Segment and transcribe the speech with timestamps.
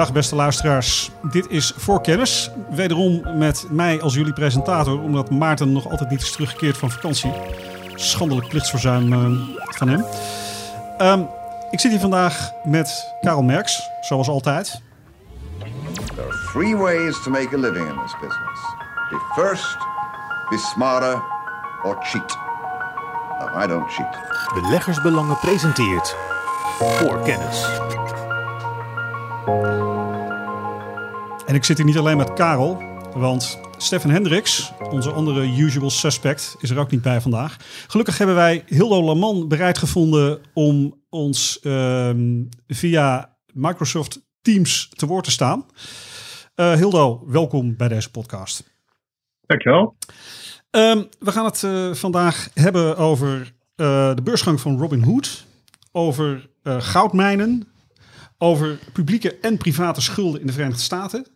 [0.00, 2.50] Dag beste luisteraars, dit is Voor Kennis.
[2.70, 7.32] Wederom met mij als jullie presentator, omdat Maarten nog altijd niet is teruggekeerd van vakantie.
[7.94, 10.04] Schandelijk plichtsverzuim uh, van hem.
[10.98, 11.28] Um,
[11.70, 14.82] ik zit hier vandaag met Karel Merks, zoals altijd.
[16.14, 18.60] There are three ways to make a living in this business.
[19.10, 19.78] Be first,
[20.48, 21.22] be smarter
[21.82, 22.38] or cheat.
[23.38, 24.18] No, I don't cheat.
[24.54, 26.16] Beleggersbelangen presenteert
[26.78, 27.68] Voor Kennis.
[31.50, 32.82] En ik zit hier niet alleen met Karel,
[33.14, 37.56] want Stefan Hendricks, onze andere usual suspect, is er ook niet bij vandaag.
[37.86, 42.10] Gelukkig hebben wij Hildo Laman bereid gevonden om ons uh,
[42.66, 45.66] via Microsoft Teams te woord te staan.
[46.56, 48.70] Uh, Hildo, welkom bij deze podcast.
[49.46, 49.96] Dankjewel.
[50.70, 55.44] Um, we gaan het uh, vandaag hebben over uh, de beursgang van Robinhood,
[55.92, 57.68] over goudmijnen,
[58.38, 61.26] over publieke en private schulden in de Verenigde Staten.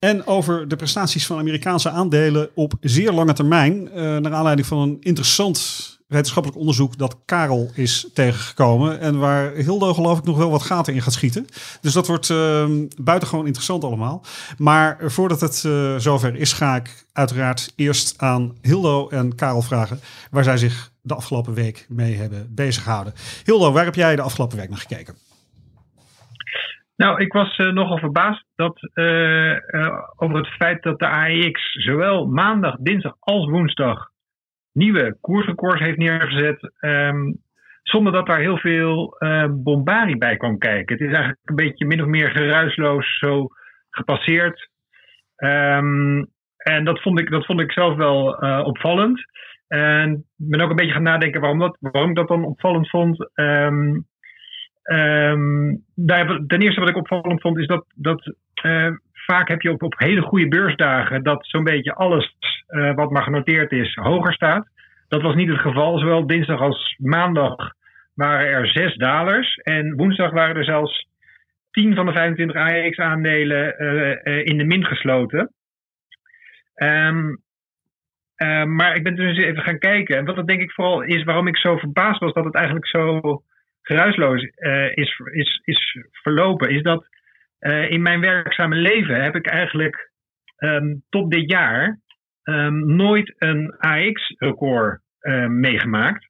[0.00, 3.88] En over de prestaties van Amerikaanse aandelen op zeer lange termijn.
[3.88, 9.00] Uh, naar aanleiding van een interessant wetenschappelijk onderzoek dat Karel is tegengekomen.
[9.00, 11.46] En waar Hildo geloof ik nog wel wat gaten in gaat schieten.
[11.80, 12.68] Dus dat wordt uh,
[13.00, 14.24] buitengewoon interessant allemaal.
[14.58, 20.00] Maar voordat het uh, zover is, ga ik uiteraard eerst aan Hildo en Karel vragen
[20.30, 23.14] waar zij zich de afgelopen week mee hebben bezig gehouden.
[23.44, 25.14] Hildo, waar heb jij de afgelopen week naar gekeken?
[27.00, 31.72] Nou, ik was uh, nogal verbaasd dat, uh, uh, over het feit dat de AEX
[31.72, 34.08] zowel maandag, dinsdag als woensdag
[34.72, 36.72] nieuwe koersrecords heeft neergezet.
[36.80, 37.42] Um,
[37.82, 39.16] zonder dat daar heel veel
[39.50, 40.96] bombarie bij kwam kijken.
[40.96, 43.46] Het is eigenlijk een beetje min of meer geruisloos zo
[43.90, 44.70] gepasseerd.
[45.36, 48.24] Um, en dat vond, ik, dat vond ik zelf wel
[48.64, 49.20] opvallend.
[49.68, 53.30] En ben ook een beetje gaan nadenken waarom, dat, waarom ik dat dan opvallend vond.
[53.34, 54.08] Um,
[54.92, 58.34] Um, daar, ten eerste wat ik opvallend vond is dat, dat
[58.64, 62.34] uh, vaak heb je op, op hele goede beursdagen dat zo'n beetje alles
[62.68, 64.68] uh, wat maar genoteerd is hoger staat.
[65.08, 65.98] Dat was niet het geval.
[65.98, 67.72] Zowel dinsdag als maandag
[68.14, 69.56] waren er zes dalers.
[69.56, 71.08] En woensdag waren er zelfs
[71.70, 75.52] 10 van de 25 AEX-aandelen uh, in de min gesloten.
[76.74, 77.42] Um,
[78.74, 80.16] maar ik ben dus even gaan kijken.
[80.16, 82.86] En wat dat denk ik vooral is waarom ik zo verbaasd was dat het eigenlijk
[82.86, 83.42] zo
[83.82, 87.06] geruisloos uh, is, is, is verlopen, is dat
[87.60, 90.10] uh, in mijn werkzame leven heb ik eigenlijk
[90.56, 92.00] um, tot dit jaar
[92.42, 96.28] um, nooit een AX-record uh, meegemaakt.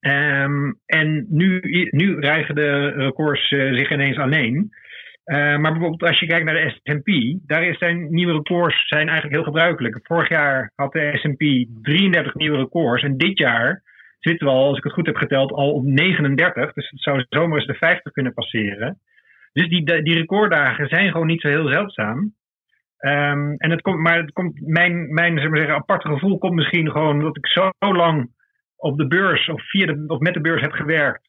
[0.00, 4.70] Um, en nu, nu rijgen de records zich ineens alleen.
[5.24, 9.52] maar bijvoorbeeld als je kijkt naar de S&P, daar zijn nieuwe records zijn eigenlijk heel
[9.52, 9.98] gebruikelijk.
[10.02, 13.82] Vorig jaar had de S&P 33 nieuwe records en dit jaar
[14.22, 16.72] zitten we al, als ik het goed heb geteld, al op 39.
[16.72, 18.98] Dus het zou zomaar eens de 50 kunnen passeren.
[19.52, 22.34] Dus die, die recorddagen zijn gewoon niet zo heel zeldzaam.
[22.98, 26.54] Um, en het komt, maar het komt, mijn, mijn zeg maar zeggen, aparte gevoel komt
[26.54, 28.30] misschien gewoon dat ik zo lang
[28.76, 31.28] op de beurs of, via de, of met de beurs heb gewerkt.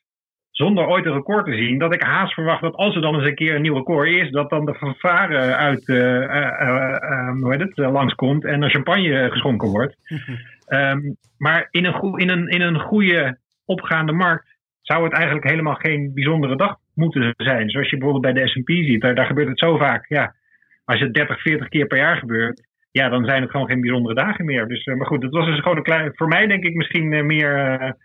[0.53, 3.25] Zonder ooit een record te zien, dat ik haast verwacht dat als er dan eens
[3.25, 7.77] een keer een nieuw record is, dat dan de fanfare uit uh, hoe heet het,
[7.77, 9.95] langskomt en er champagne geschonken wordt.
[10.67, 11.15] Um,
[11.45, 16.13] maar in een, in, een, in een goede opgaande markt zou het eigenlijk helemaal geen
[16.13, 17.69] bijzondere dag moeten zijn.
[17.69, 20.05] Zoals je bijvoorbeeld bij de SP ziet, daar, daar gebeurt het zo vaak.
[20.07, 20.35] Ja,
[20.85, 24.15] als het 30, 40 keer per jaar gebeurt, ja, dan zijn het gewoon geen bijzondere
[24.15, 24.67] dagen meer.
[24.67, 27.95] Dus, maar goed, het was dus gewoon een klein, voor mij denk ik misschien meer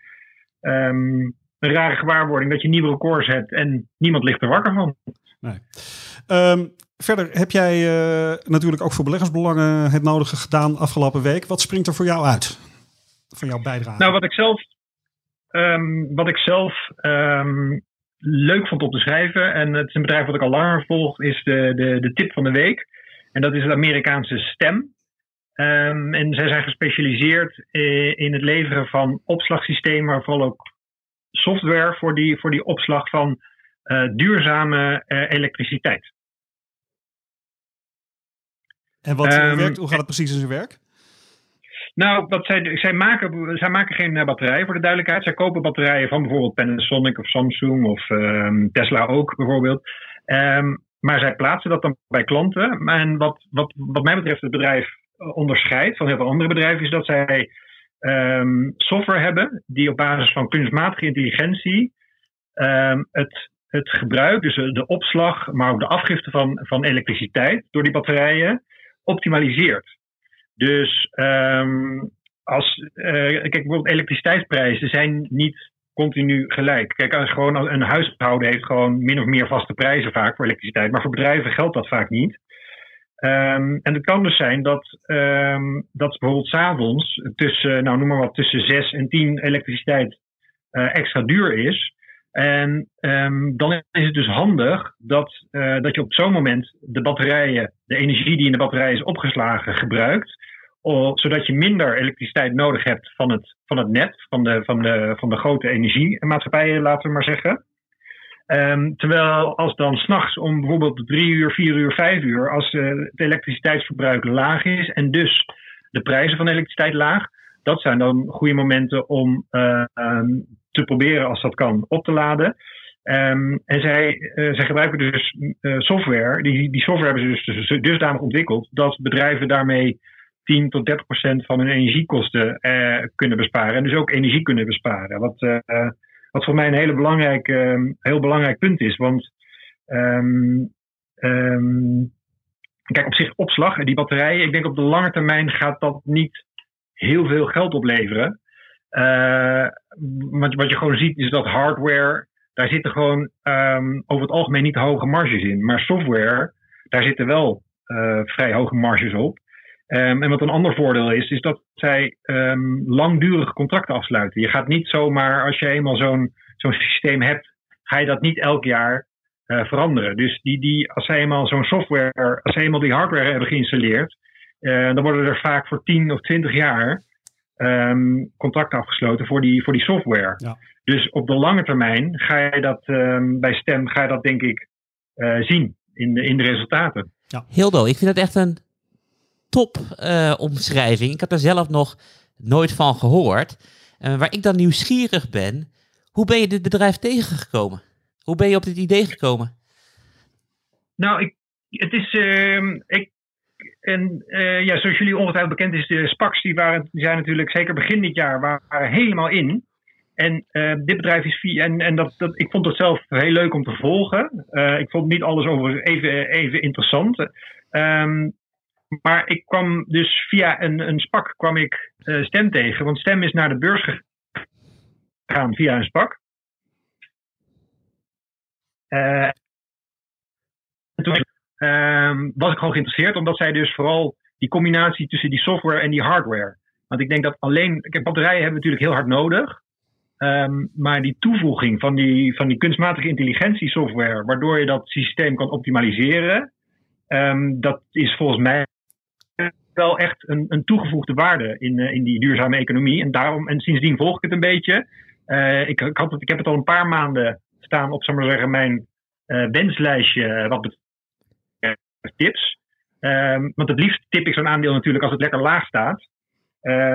[0.61, 4.95] um, een rare gewaarwording dat je nieuwe records hebt en niemand ligt er wakker van.
[5.39, 5.57] Nee.
[6.27, 7.81] Um, verder heb jij
[8.43, 11.45] natuurlijk ook voor beleggersbelangen het nodige gedaan afgelopen week.
[11.45, 12.59] Wat springt er voor jou uit?
[13.29, 13.99] Van jouw bijdrage?
[13.99, 14.61] Nou, wat ik zelf,
[15.51, 17.81] um, wat ik zelf um,
[18.17, 21.21] leuk vond om te schrijven, en het is een bedrijf wat ik al langer volg,
[21.21, 22.87] is de, de, de tip van de week.
[23.31, 24.75] En dat is het Amerikaanse STEM.
[25.55, 27.65] Um, en zij zijn gespecialiseerd
[28.17, 30.61] in het leveren van opslagsystemen, maar vooral ook
[31.31, 33.37] software voor die, voor die opslag van
[33.83, 36.13] uh, duurzame uh, elektriciteit.
[39.01, 40.77] En wat, um, hoe, werkt, hoe gaat het precies in zijn werk?
[41.95, 45.23] Nou, wat zij, zij, maken, zij maken geen uh, batterijen voor de duidelijkheid.
[45.23, 49.81] Zij kopen batterijen van bijvoorbeeld Panasonic of Samsung of um, Tesla ook bijvoorbeeld.
[50.25, 52.87] Um, maar zij plaatsen dat dan bij klanten.
[52.87, 54.87] En wat, wat, wat mij betreft het bedrijf
[55.17, 57.49] onderscheidt van heel veel andere bedrijven, is dat zij
[57.99, 61.93] um, software hebben die op basis van kunstmatige intelligentie
[63.11, 67.91] het, het gebruik, dus de opslag, maar ook de afgifte van, van elektriciteit door die
[67.91, 68.63] batterijen
[69.03, 69.97] optimaliseert.
[70.55, 72.11] Dus um,
[72.43, 76.93] als, uh, kijk, bijvoorbeeld elektriciteitsprijzen zijn niet continu gelijk.
[76.95, 80.91] Kijk, als gewoon een huishouden heeft gewoon min of meer vaste prijzen vaak voor elektriciteit.
[80.91, 82.39] Maar voor bedrijven geldt dat vaak niet.
[83.19, 88.17] Um, en het kan dus zijn dat, um, dat bijvoorbeeld s'avonds tussen, nou noem maar
[88.17, 90.19] wat, tussen 6 en 10 elektriciteit
[90.71, 91.93] uh, extra duur is.
[92.31, 97.01] En um, dan is het dus handig dat, uh, dat je op zo'n moment de
[97.01, 100.37] batterijen, de energie die in de batterij is opgeslagen, gebruikt.
[101.13, 105.15] zodat je minder elektriciteit nodig hebt van het, van het net, van de, van, de,
[105.17, 107.65] van de grote energiemaatschappijen, laten we maar zeggen.
[108.51, 112.87] Um, terwijl als dan s'nachts om bijvoorbeeld drie uur, vier uur, vijf uur, als uh,
[112.87, 115.45] het elektriciteitsverbruik laag is en dus
[115.91, 117.27] de prijzen van elektriciteit laag,
[117.63, 122.11] dat zijn dan goede momenten om uh, um, te proberen, als dat kan, op te
[122.11, 122.55] laden.
[123.03, 125.35] Um, en zij, uh, zij gebruiken dus
[125.77, 126.41] software.
[126.41, 129.99] Die, die software hebben ze dus, dus dusdanig ontwikkeld dat bedrijven daarmee
[130.43, 132.59] 10 tot 30 procent van hun energiekosten
[133.15, 133.75] kunnen besparen.
[133.75, 135.19] En dus ook energie kunnen besparen.
[135.19, 135.63] Wat
[136.31, 138.95] wat voor mij een hele belangrijk, um, heel belangrijk punt is.
[138.97, 139.31] Want
[139.85, 140.73] um,
[141.15, 142.11] um,
[142.83, 146.01] kijk, op zich opslag en die batterijen, ik denk op de lange termijn gaat dat
[146.03, 146.45] niet
[146.93, 148.39] heel veel geld opleveren.
[148.91, 149.67] Uh,
[150.29, 153.29] wat, wat je gewoon ziet is dat hardware, daar zitten gewoon
[154.05, 155.65] over het algemeen niet hoge marges in.
[155.65, 156.53] Maar software,
[156.89, 159.39] daar zitten wel uh, vrij hoge marges op.
[159.89, 164.41] Um, en wat een ander voordeel is, is dat zij um, langdurige contracten afsluiten.
[164.41, 167.49] Je gaat niet zomaar, als je eenmaal zo'n zo'n systeem hebt,
[167.83, 169.07] ga je dat niet elk jaar
[169.47, 170.17] uh, veranderen.
[170.17, 174.15] Dus die, die, als zij eenmaal zo'n software, als zij eenmaal die hardware hebben geïnstalleerd,
[174.61, 177.03] uh, dan worden er vaak voor 10 of 20 jaar
[177.57, 180.33] um, contracten afgesloten voor die, voor die software.
[180.37, 180.57] Ja.
[180.83, 182.83] Dus op de lange termijn ga je dat
[183.39, 184.67] bij STEM, ga je dat denk ik
[185.15, 187.11] uh, zien in de, in de resultaten.
[187.27, 187.45] Ja.
[187.49, 188.57] Hildo, ik vind dat echt een
[189.49, 191.13] top uh, omschrijving.
[191.13, 191.97] Ik had er zelf nog
[192.37, 193.57] nooit van gehoord.
[193.99, 195.71] Uh, waar ik dan nieuwsgierig ben,
[196.11, 197.81] hoe ben je dit bedrijf tegengekomen?
[198.23, 199.57] Hoe ben je op dit idee gekomen?
[200.95, 201.35] Nou, ik,
[201.69, 202.13] het is.
[202.13, 203.11] Uh, ik,
[203.81, 207.51] en uh, ja, zoals jullie ongetwijfeld bekend is, de SPACs die, waren, die zijn natuurlijk
[207.51, 209.67] zeker begin dit jaar waren helemaal in.
[210.15, 210.45] En
[210.85, 211.63] dit bedrijf is via.
[211.63, 214.45] En, en dat, dat, ik vond het zelf heel leuk om te volgen.
[214.79, 217.19] Ik vond niet alles over even, even interessant.
[217.71, 218.33] Um,
[219.01, 221.01] maar ik kwam dus via een, een
[221.37, 222.85] kwam ik uh, Stem tegen.
[222.85, 224.01] Want Stem is naar de beurs
[225.25, 226.19] gegaan via een SPAC.
[228.89, 229.29] Uh,
[230.95, 231.25] toen
[231.57, 235.91] uh, was ik gewoon geïnteresseerd, omdat zij dus vooral die combinatie tussen die software en
[235.91, 236.57] die hardware.
[236.87, 239.61] Want ik denk dat alleen, kijk, batterijen hebben we natuurlijk heel hard nodig.
[240.17, 245.35] Um, maar die toevoeging van die, van die kunstmatige intelligentie software, waardoor je dat systeem
[245.35, 246.53] kan optimaliseren,
[247.07, 248.65] um, dat is volgens mij
[249.79, 253.01] wel echt een, een toegevoegde waarde in, uh, in die duurzame economie.
[253.03, 254.87] En, daarom, en sindsdien volg ik het een beetje.
[255.27, 258.29] Uh, ik, ik, had ik heb het al een paar maanden staan op, zal maar
[258.29, 258.87] zeggen, mijn
[259.27, 262.57] uh, wenslijstje wat betreft tips.
[262.99, 266.07] Um, want het liefst tip ik zo'n aandeel natuurlijk als het lekker laag staat.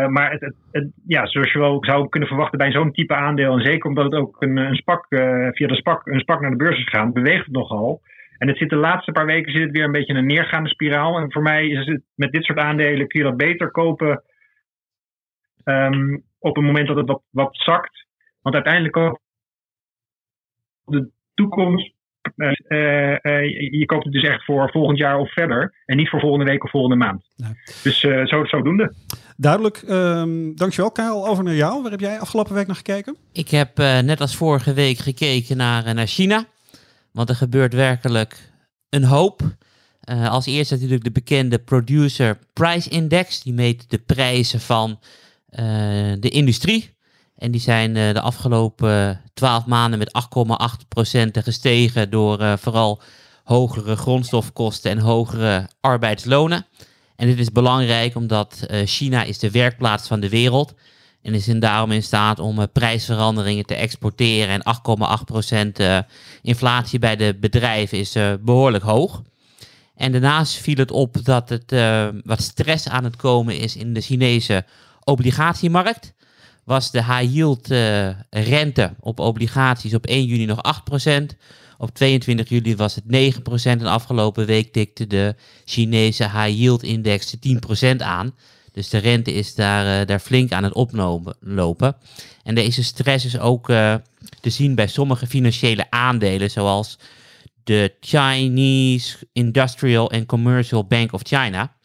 [0.08, 3.64] Maar het, het, ja, zoals je wel zou kunnen verwachten bij zo'n type aandeel, en
[3.64, 5.06] zeker omdat het ook een, een spak,
[5.52, 8.00] via de spak, een spak naar de beurs is gegaan, beweegt het nogal.
[8.38, 10.68] En het zit de laatste paar weken zit het weer een beetje in een neergaande
[10.68, 11.18] spiraal.
[11.18, 14.22] En voor mij is het met dit soort aandelen kun je dat beter kopen
[15.64, 18.06] um, op het moment dat het wat, wat zakt.
[18.42, 19.20] Want uiteindelijk ook
[20.84, 21.92] de toekomst.
[22.36, 25.74] Uh, uh, je koopt het dus echt voor volgend jaar of verder.
[25.86, 27.28] En niet voor volgende week of volgende maand.
[27.36, 27.52] Nee.
[27.82, 28.94] Dus uh, zo, zodoende.
[29.36, 29.82] Duidelijk.
[29.88, 31.26] Um, dankjewel, Karel.
[31.26, 31.82] Over naar jou.
[31.82, 33.16] Waar heb jij afgelopen week naar gekeken?
[33.32, 36.44] Ik heb net als vorige week gekeken naar, naar China.
[37.14, 38.52] Want er gebeurt werkelijk
[38.88, 39.42] een hoop.
[40.10, 43.42] Uh, als eerste natuurlijk de bekende Producer Price Index.
[43.42, 45.58] Die meet de prijzen van uh,
[46.18, 46.96] de industrie.
[47.36, 50.26] En die zijn uh, de afgelopen 12 maanden met
[51.38, 53.02] 8,8% gestegen door vooral
[53.44, 56.66] hogere grondstofkosten en hogere arbeidslonen.
[57.16, 60.74] En dit is belangrijk omdat China is de werkplaats van de wereld
[61.24, 64.48] en is daarom in staat om uh, prijsveranderingen te exporteren.
[64.48, 64.76] En
[65.76, 65.98] 8,8% uh,
[66.42, 69.22] inflatie bij de bedrijven is uh, behoorlijk hoog.
[69.96, 71.74] En daarnaast viel het op dat het
[72.24, 74.64] wat stress aan het komen is in de Chinese
[75.04, 76.12] obligatiemarkt.
[76.64, 77.66] Was de high yield
[78.30, 80.60] rente op obligaties op 1 juni nog
[81.08, 81.10] 8%.
[81.78, 83.08] Op 22 juli was het 9%
[83.64, 87.34] en afgelopen week tikte de Chinese high yield index
[87.92, 88.34] 10% aan.
[88.74, 91.96] Dus de rente is daar, uh, daar flink aan het oplopen.
[92.42, 93.94] En deze stress is ook uh,
[94.40, 96.98] te zien bij sommige financiële aandelen, zoals
[97.64, 101.76] de Chinese Industrial and Commercial Bank of China.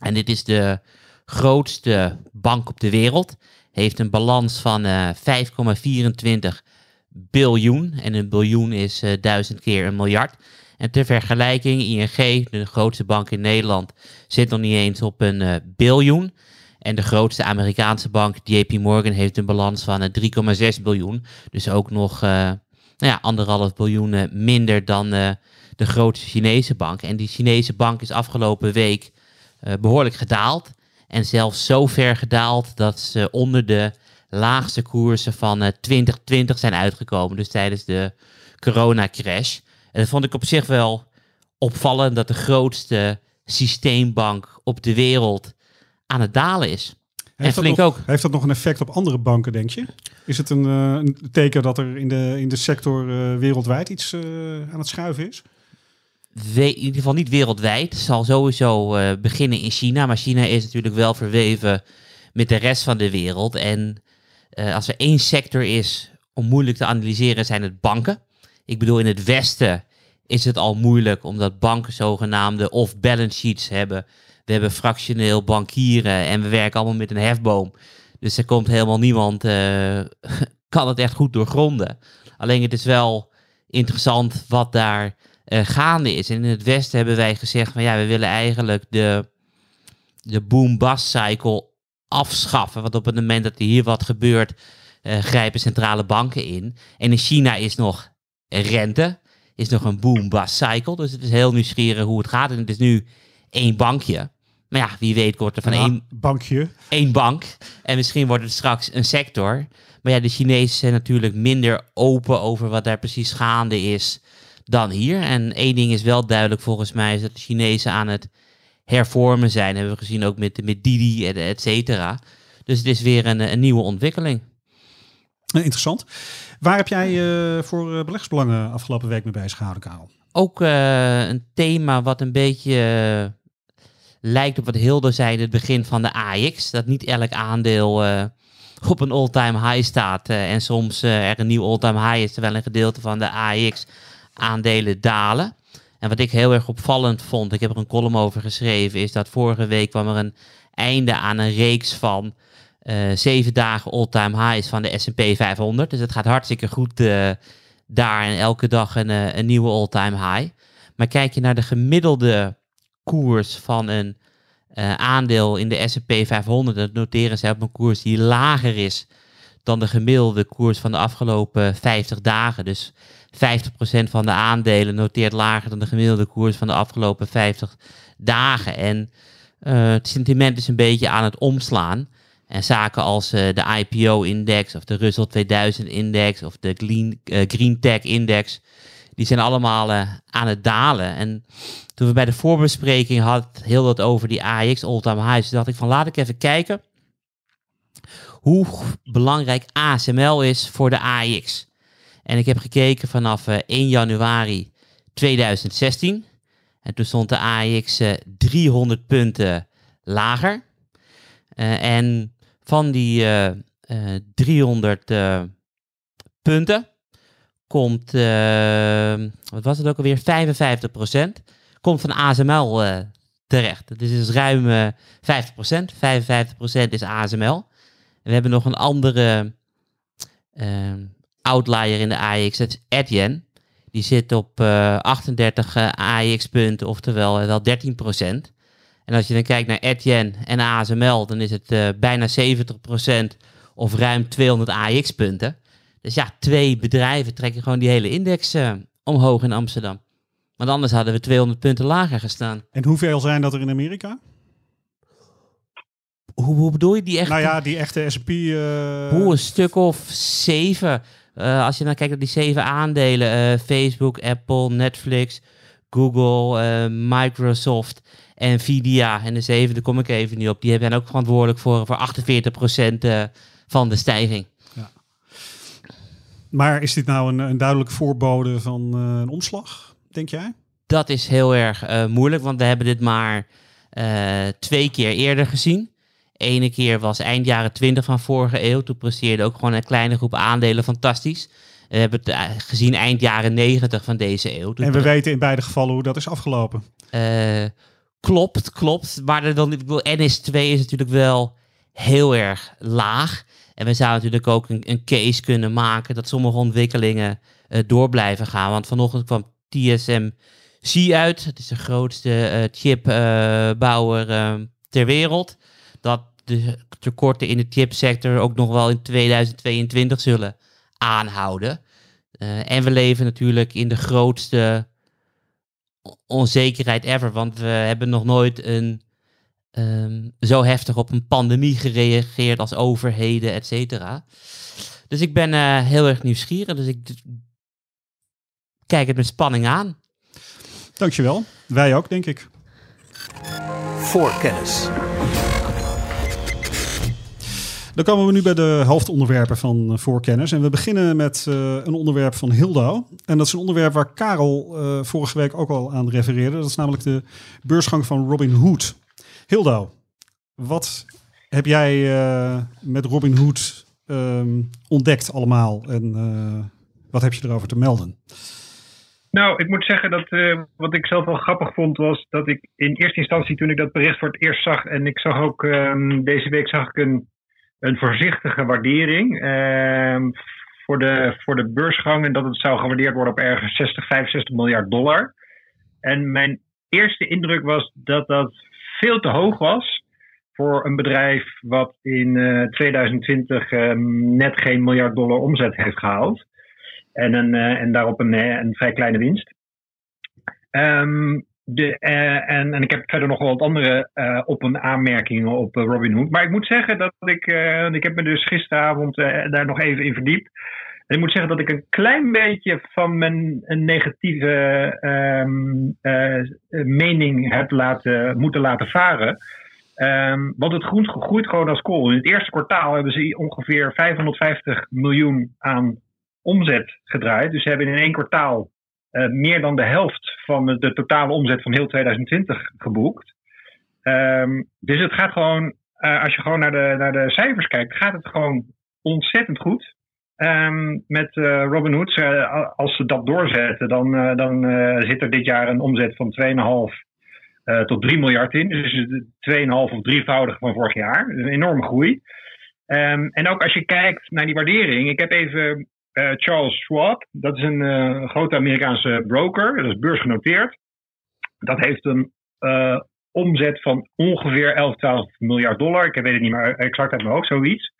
[0.00, 0.80] En dit is de
[1.24, 3.36] grootste bank op de wereld.
[3.72, 6.62] Heeft een balans van eh 5,24
[7.08, 7.92] biljoen.
[8.02, 10.34] En een biljoen is eh, duizend keer een miljard.
[10.78, 13.92] En ter vergelijking, ING, de grootste bank in Nederland,
[14.26, 16.32] zit nog niet eens op een eh, biljoen.
[16.78, 21.24] En de grootste Amerikaanse bank, JP Morgan, heeft een balans van eh, 3,6 biljoen.
[21.50, 22.50] Dus ook nog eh,
[22.98, 25.30] nou ja, anderhalf biljoen eh, minder dan eh,
[25.76, 27.02] de grootste Chinese bank.
[27.02, 29.10] En die Chinese bank is afgelopen week
[29.60, 30.70] eh, behoorlijk gedaald.
[31.08, 33.92] En zelfs zo ver gedaald dat ze onder de
[34.30, 37.36] laagste koersen van eh, 2020 zijn uitgekomen.
[37.36, 38.12] Dus tijdens de
[38.58, 39.58] coronacrash.
[39.92, 41.04] En dat vond ik op zich wel
[41.58, 45.52] opvallend dat de grootste systeembank op de wereld
[46.06, 46.94] aan het dalen is.
[47.24, 47.98] En Heeft dat, nog, ook.
[48.06, 49.84] heeft dat nog een effect op andere banken, denk je?
[50.26, 53.88] Is het een, eh, een teken dat er in de, in de sector eh, wereldwijd
[53.88, 54.20] iets eh,
[54.72, 55.42] aan het schuiven is?
[56.54, 57.92] we- in ieder geval niet wereldwijd.
[57.92, 58.88] Het zal sowieso
[59.20, 60.06] beginnen in China.
[60.06, 61.82] Maar China is natuurlijk wel verweven
[62.32, 63.54] met de rest van de wereld.
[63.54, 64.02] En
[64.74, 68.20] als er één sector is om moeilijk te analyseren, zijn het banken.
[68.68, 69.84] Ik bedoel, in het Westen
[70.26, 74.06] is het al moeilijk omdat banken zogenaamde off-balance sheets hebben.
[74.44, 77.72] We hebben fractioneel bankieren en we werken allemaal met een hefboom.
[78.20, 80.00] Dus er komt helemaal niemand, eh,
[80.74, 81.98] kan het echt goed doorgronden.
[82.36, 83.32] Alleen het is wel
[83.68, 86.30] interessant wat daar eh, gaande is.
[86.30, 89.28] En in het Westen hebben wij gezegd van ja, we willen eigenlijk de,
[90.16, 91.64] de boom-bust cycle
[92.08, 92.82] afschaffen.
[92.82, 94.52] Want op het moment dat er hier wat gebeurt,
[95.02, 96.76] eh, grijpen centrale banken in.
[96.98, 98.16] En in China is nog
[98.48, 99.18] rente,
[99.54, 100.96] is nog een boom-bust cycle.
[100.96, 102.50] Dus het is heel nieuwsgierig hoe het gaat.
[102.50, 103.06] En het is nu
[103.50, 104.30] één bankje.
[104.68, 106.68] Maar ja, wie weet wordt er van Ja, één bankje.
[106.88, 107.44] één bank.
[107.82, 109.66] En misschien wordt het straks een sector.
[110.02, 114.20] Maar ja, de Chinezen zijn natuurlijk minder open over wat daar precies gaande is
[114.64, 115.20] dan hier.
[115.20, 118.28] En één ding is wel duidelijk volgens mij, is dat de Chinezen aan het
[118.84, 119.76] hervormen zijn.
[119.76, 122.18] hebben we gezien ook met, met Didi, et cetera.
[122.64, 124.40] Dus het is weer een, een nieuwe ontwikkeling.
[125.54, 126.04] Eh, interessant.
[126.60, 130.08] Waar heb jij eh, voor eh, beleggersbelangen afgelopen week mee bezig gehouden, Karel?
[130.32, 133.32] Ook een thema wat een beetje
[134.20, 136.70] lijkt op wat Hilde zei in het begin van de AX.
[136.70, 138.04] Dat niet elk aandeel
[138.88, 140.28] op een all-time high staat.
[140.28, 143.86] en soms er een nieuw all-time high is, terwijl een gedeelte van de AX
[144.32, 145.56] aandelen dalen.
[145.98, 149.12] En wat ik heel erg opvallend vond, ik heb er een column over geschreven, is
[149.12, 150.34] dat vorige week kwam er een
[150.74, 152.34] einde aan een reeks van
[153.14, 155.90] zeven dagen all-time highs van de S&P 500.
[155.90, 157.30] Dus het gaat hartstikke goed eh,
[157.86, 160.50] daar en elke dag een, eh, een nieuwe all-time high.
[160.96, 162.56] Maar kijk je naar de gemiddelde
[163.02, 164.16] koers van een
[164.68, 169.06] eh, aandeel in de S&P 500, dan noteren zij op een koers die lager is
[169.62, 172.64] dan de gemiddelde koers van de afgelopen 50 dagen.
[172.64, 172.92] Dus
[173.30, 177.76] 50% van de aandelen noteert lager dan de gemiddelde koers van de afgelopen 50
[178.16, 178.76] dagen.
[178.76, 179.10] En
[179.58, 182.08] eh, het sentiment is een beetje aan het omslaan.
[182.48, 187.80] En zaken als eh, de IPO-index of de Russell 2000-index of de Green, eh, Green
[187.80, 188.60] Tech-index,
[189.14, 191.14] die zijn allemaal eh, aan het dalen.
[191.14, 191.44] En
[191.94, 195.74] toen we bij de voorbespreking hadden, heel dat over die AX all-time highs, dacht ik
[195.74, 196.80] van laat ik even kijken
[198.40, 198.66] hoe
[199.04, 201.66] belangrijk ASML is voor de AX.
[202.22, 204.72] En ik heb gekeken vanaf eh, 1 januari
[205.14, 206.24] 2016.
[206.82, 209.68] En toen stond de AX eh, 300 punten
[210.02, 210.64] lager.
[211.48, 212.32] Eh, en
[212.68, 213.46] van die eh,
[213.80, 215.42] eh, 300 eh,
[216.42, 216.88] punten
[217.66, 219.14] komt, eh,
[219.50, 221.42] wat was het ook alweer, 55%
[221.80, 222.98] komt van ASML eh,
[223.46, 223.88] terecht.
[223.88, 224.86] Dat is dus ruim eh
[225.20, 225.94] 50%.
[225.94, 227.54] 55% is ASML.
[227.56, 227.64] En
[228.22, 229.54] we hebben nog een andere
[230.52, 230.92] eh,
[231.42, 233.44] outlier in de AX, dat is Adyen.
[233.90, 237.62] Die zit op eh 38 eh, AX-punten, oftewel eh, wel
[238.48, 238.57] 13%.
[239.08, 243.36] En als je dan kijkt naar Adyen en ASML, dan is het eh, bijna 70%
[243.74, 245.56] of ruim 200 AX-punten.
[246.00, 248.72] Dus ja, twee bedrijven trekken gewoon die hele index eh,
[249.04, 250.00] omhoog in Amsterdam.
[250.56, 252.62] Want anders hadden we 200 punten lager gestaan.
[252.70, 254.18] En hoeveel zijn dat er in Amerika?
[256.34, 257.28] Hoe, hoe bedoel je die echt?
[257.28, 258.28] Nou ja, die echte S&P...
[258.28, 261.02] eh, Hoe een stuk of zeven.
[261.34, 265.40] Als je dan kijkt naar die zeven aandelen: Facebook, Apple, Netflix,
[265.90, 266.86] Google, eh,
[268.38, 269.24] Microsoft, Nvidia.
[269.24, 270.60] En de zevende kom ik even niet op.
[270.60, 271.98] Die zijn ook verantwoordelijk voor, voor
[272.92, 273.22] 48% eh,
[273.66, 274.46] van de stijging.
[276.48, 280.52] Maar is dit nou een, een duidelijk voorbode van eh, een omslag, denk jij?
[280.86, 283.46] Dat is heel erg eh, moeilijk, want we hebben dit maar
[284.58, 285.90] twee keer eerder gezien.
[286.36, 288.80] Ene keer was eind jaren 20 van vorige eeuw.
[288.80, 291.48] Toen presteerde ook gewoon een kleine groep aandelen fantastisch.
[291.88, 294.72] We hebben het gezien eind jaren 90 van deze eeuw.
[294.72, 296.82] Toen En we weten in beide gevallen hoe dat is afgelopen.
[297.10, 297.64] Eh,
[298.20, 299.20] klopt, klopt.
[299.24, 301.56] Maar dan, ik bedoel, NS2 is natuurlijk wel
[301.92, 303.44] heel erg laag.
[303.74, 308.08] En we zouden natuurlijk ook een, een case kunnen maken dat sommige ontwikkelingen uh, door
[308.08, 308.70] blijven gaan.
[308.70, 311.44] Want vanochtend kwam TSMC uit.
[311.44, 314.54] Het is de grootste uh, chipbouwer uh,
[314.88, 315.56] ter wereld.
[316.00, 320.56] Dat de tekorten in de chipsector ook nog wel in 2022 zullen
[320.98, 321.80] aanhouden.
[322.64, 324.86] en we leven natuurlijk in de grootste
[326.26, 327.32] onzekerheid ever.
[327.32, 329.02] Want we hebben nog nooit een,
[329.70, 334.24] um, zo heftig op een pandemie gereageerd als overheden, et cetera.
[335.08, 336.76] Dus ik ben uh, heel erg nieuwsgierig.
[336.76, 337.08] Dus ik
[338.86, 340.00] kijk het met spanning aan.
[340.94, 341.44] Dankjewel.
[341.66, 342.48] Wij ook, denk ik.
[343.98, 344.88] Voorkennis.
[347.98, 350.52] Dan komen we nu bij de hoofdonderwerpen van uh, Voorkennis.
[350.52, 353.02] En we beginnen met uh, een onderwerp van Hildau.
[353.26, 356.56] En dat is een onderwerp waar Karel uh, vorige week ook al aan refereerde.
[356.56, 357.22] Dat is namelijk de
[357.62, 358.98] beursgang van Robin Hood.
[359.46, 359.88] Hildau,
[360.54, 361.06] wat
[361.48, 361.90] heb jij
[362.80, 365.82] met Robin Hood um, ontdekt allemaal?
[365.88, 366.12] En
[367.10, 368.16] wat heb je erover te melden?
[369.30, 370.28] Nou, ik moet zeggen dat
[370.76, 373.92] wat ik zelf wel grappig vond was dat ik in eerste instantie toen ik dat
[373.92, 377.28] bericht voor het eerst zag en ik zag ook um, deze week zag ik een,
[377.80, 380.32] een voorzichtige waardering um,
[380.84, 384.54] voor, de, voor de beursgang en dat het zou gewaardeerd worden op ergens 60, 65
[384.54, 385.34] miljard dollar.
[386.00, 388.54] En mijn eerste indruk was dat dat
[388.98, 390.04] veel te hoog was
[390.52, 393.70] voor een bedrijf wat in uh, 2020
[394.38, 396.46] net geen miljard dollar omzet heeft gehaald.
[397.12, 399.54] En, een, uh, en daarop een, een vrij kleine winst.
[400.70, 404.82] Um, de, uh, en, en ik heb verder nog wel wat andere uh, op- en
[404.82, 406.30] aanmerkingen op Robinhood.
[406.30, 407.46] Maar ik moet zeggen dat ik,
[407.92, 409.16] ik heb me dus gisteravond
[409.50, 410.50] daar nog even in verdiept.
[411.06, 415.96] En ik moet zeggen dat ik een klein beetje van mijn een negatieve um,
[416.96, 419.36] mening heb laten, moeten laten varen.
[419.96, 422.10] Um, want het groeit, groeit gewoon als kool.
[422.10, 425.96] In het eerste kwartaal hebben ze ongeveer 550 miljoen aan
[426.42, 427.52] omzet gedraaid.
[427.52, 428.68] Dus ze hebben in één kwartaal
[429.12, 433.34] uh, meer dan de helft van de totale omzet van heel 2020 geboekt.
[434.02, 437.96] Um, dus het gaat gewoon, uh, als je gewoon naar de, naar de cijfers kijkt,
[437.96, 438.64] gaat het gewoon
[439.02, 439.96] ontzettend goed.
[440.36, 442.22] Um, met uh, Robin Hood,
[442.76, 444.62] als ze dat doorzetten, dan, dan
[445.00, 446.34] zit er dit jaar een omzet van
[447.64, 448.68] 2,5 tot 3 miljard in.
[448.68, 449.06] Dus
[449.50, 451.28] 2,5 of drievoudig van vorig jaar.
[451.28, 452.20] Een enorme groei.
[452.86, 455.08] Um, en ook als je kijkt naar die waardering.
[455.08, 455.88] Ik heb even
[456.18, 460.78] uh, Charles Schwab, dat is een uh, grote Amerikaanse broker, dat is beursgenoteerd.
[461.58, 463.00] Dat heeft een uh,
[463.30, 466.04] omzet van ongeveer 11, 12 miljard dollar.
[466.04, 467.92] Ik weet het niet meer exact uit mijn hoofd, zoiets.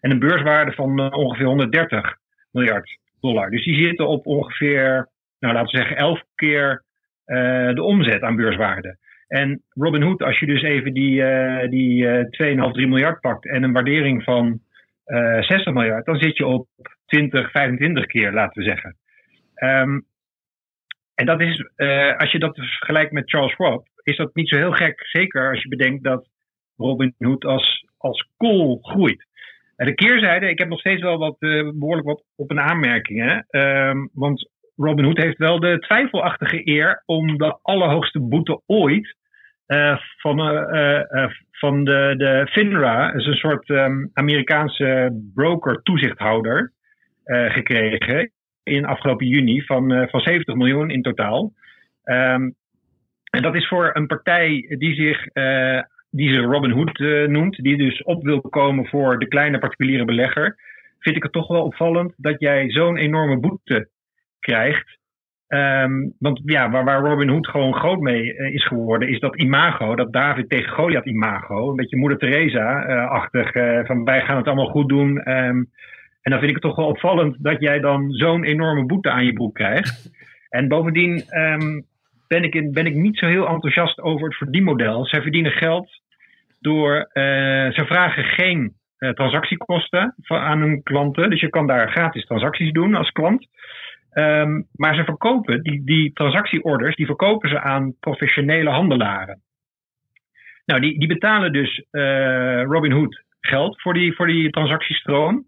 [0.00, 2.16] En een beurswaarde van ongeveer 130
[2.50, 3.50] miljard dollar.
[3.50, 6.84] Dus die zitten op ongeveer, nou laten we zeggen, 11 keer
[7.74, 8.96] de omzet aan beurswaarde.
[9.28, 11.22] En Robinhood, als je dus even die,
[11.68, 14.60] die 2,5, 3 miljard pakt en een waardering van
[15.04, 16.66] 60 miljard, dan zit je op
[17.06, 18.96] 20, 25 keer, laten we zeggen.
[19.54, 20.06] Um,
[21.16, 24.56] en dat is, uh, als je dat vergelijkt met Charles Schwab, is dat niet zo
[24.56, 25.06] heel gek.
[25.06, 26.28] Zeker als je bedenkt dat
[26.76, 29.26] Robin Hood als, als kool groeit.
[29.76, 33.44] En de keerzijde, ik heb nog steeds wel wat, uh, behoorlijk wat op een aanmerking.
[33.50, 39.16] Um, want Robin Hood heeft wel de twijfelachtige eer om de allerhoogste boete ooit
[39.66, 40.38] uh, van,
[41.50, 46.72] van de, de FINRA, is een soort um, Amerikaanse broker-toezichthouder.
[47.26, 48.30] Uh, gekregen
[48.62, 51.52] in afgelopen juni van, uh, van 70 miljoen in totaal.
[52.04, 52.54] Um,
[53.30, 57.76] en dat is voor een partij die zich, uh, die zich Robin Hood noemt, die
[57.76, 60.56] dus op wil komen voor de kleine particuliere belegger,
[60.98, 63.88] vind ik het toch wel opvallend dat jij zo'n enorme boete
[64.40, 64.98] krijgt.
[65.48, 69.94] Um, want ja, waar, waar Robin Hood gewoon groot mee is geworden, is dat imago,
[69.94, 71.70] dat David tegen Goliath imago.
[71.70, 73.52] Een beetje moeder Teresa-achtig,
[73.86, 75.30] van wij gaan het allemaal goed doen.
[75.30, 75.70] Um,
[76.26, 79.24] en dan vind ik het toch wel opvallend dat jij dan zo'n enorme boete aan
[79.24, 79.94] je broek krijgt.
[80.48, 81.86] En bovendien um,
[82.28, 85.06] ben, ik in, ben ik niet zo heel enthousiast over het verdienmodel.
[85.06, 86.00] Zij verdienen geld
[86.60, 86.94] door.
[86.96, 87.02] Uh,
[87.72, 91.30] ze vragen geen uh, transactiekosten van, aan hun klanten.
[91.30, 93.46] Dus je kan daar gratis transacties doen als klant.
[94.12, 99.42] Um, maar ze verkopen die, die transactieorders, die verkopen ze aan professionele handelaren.
[100.64, 105.46] Nou, die, die betalen dus uh, Robinhood geld voor die, voor die transactiestroom.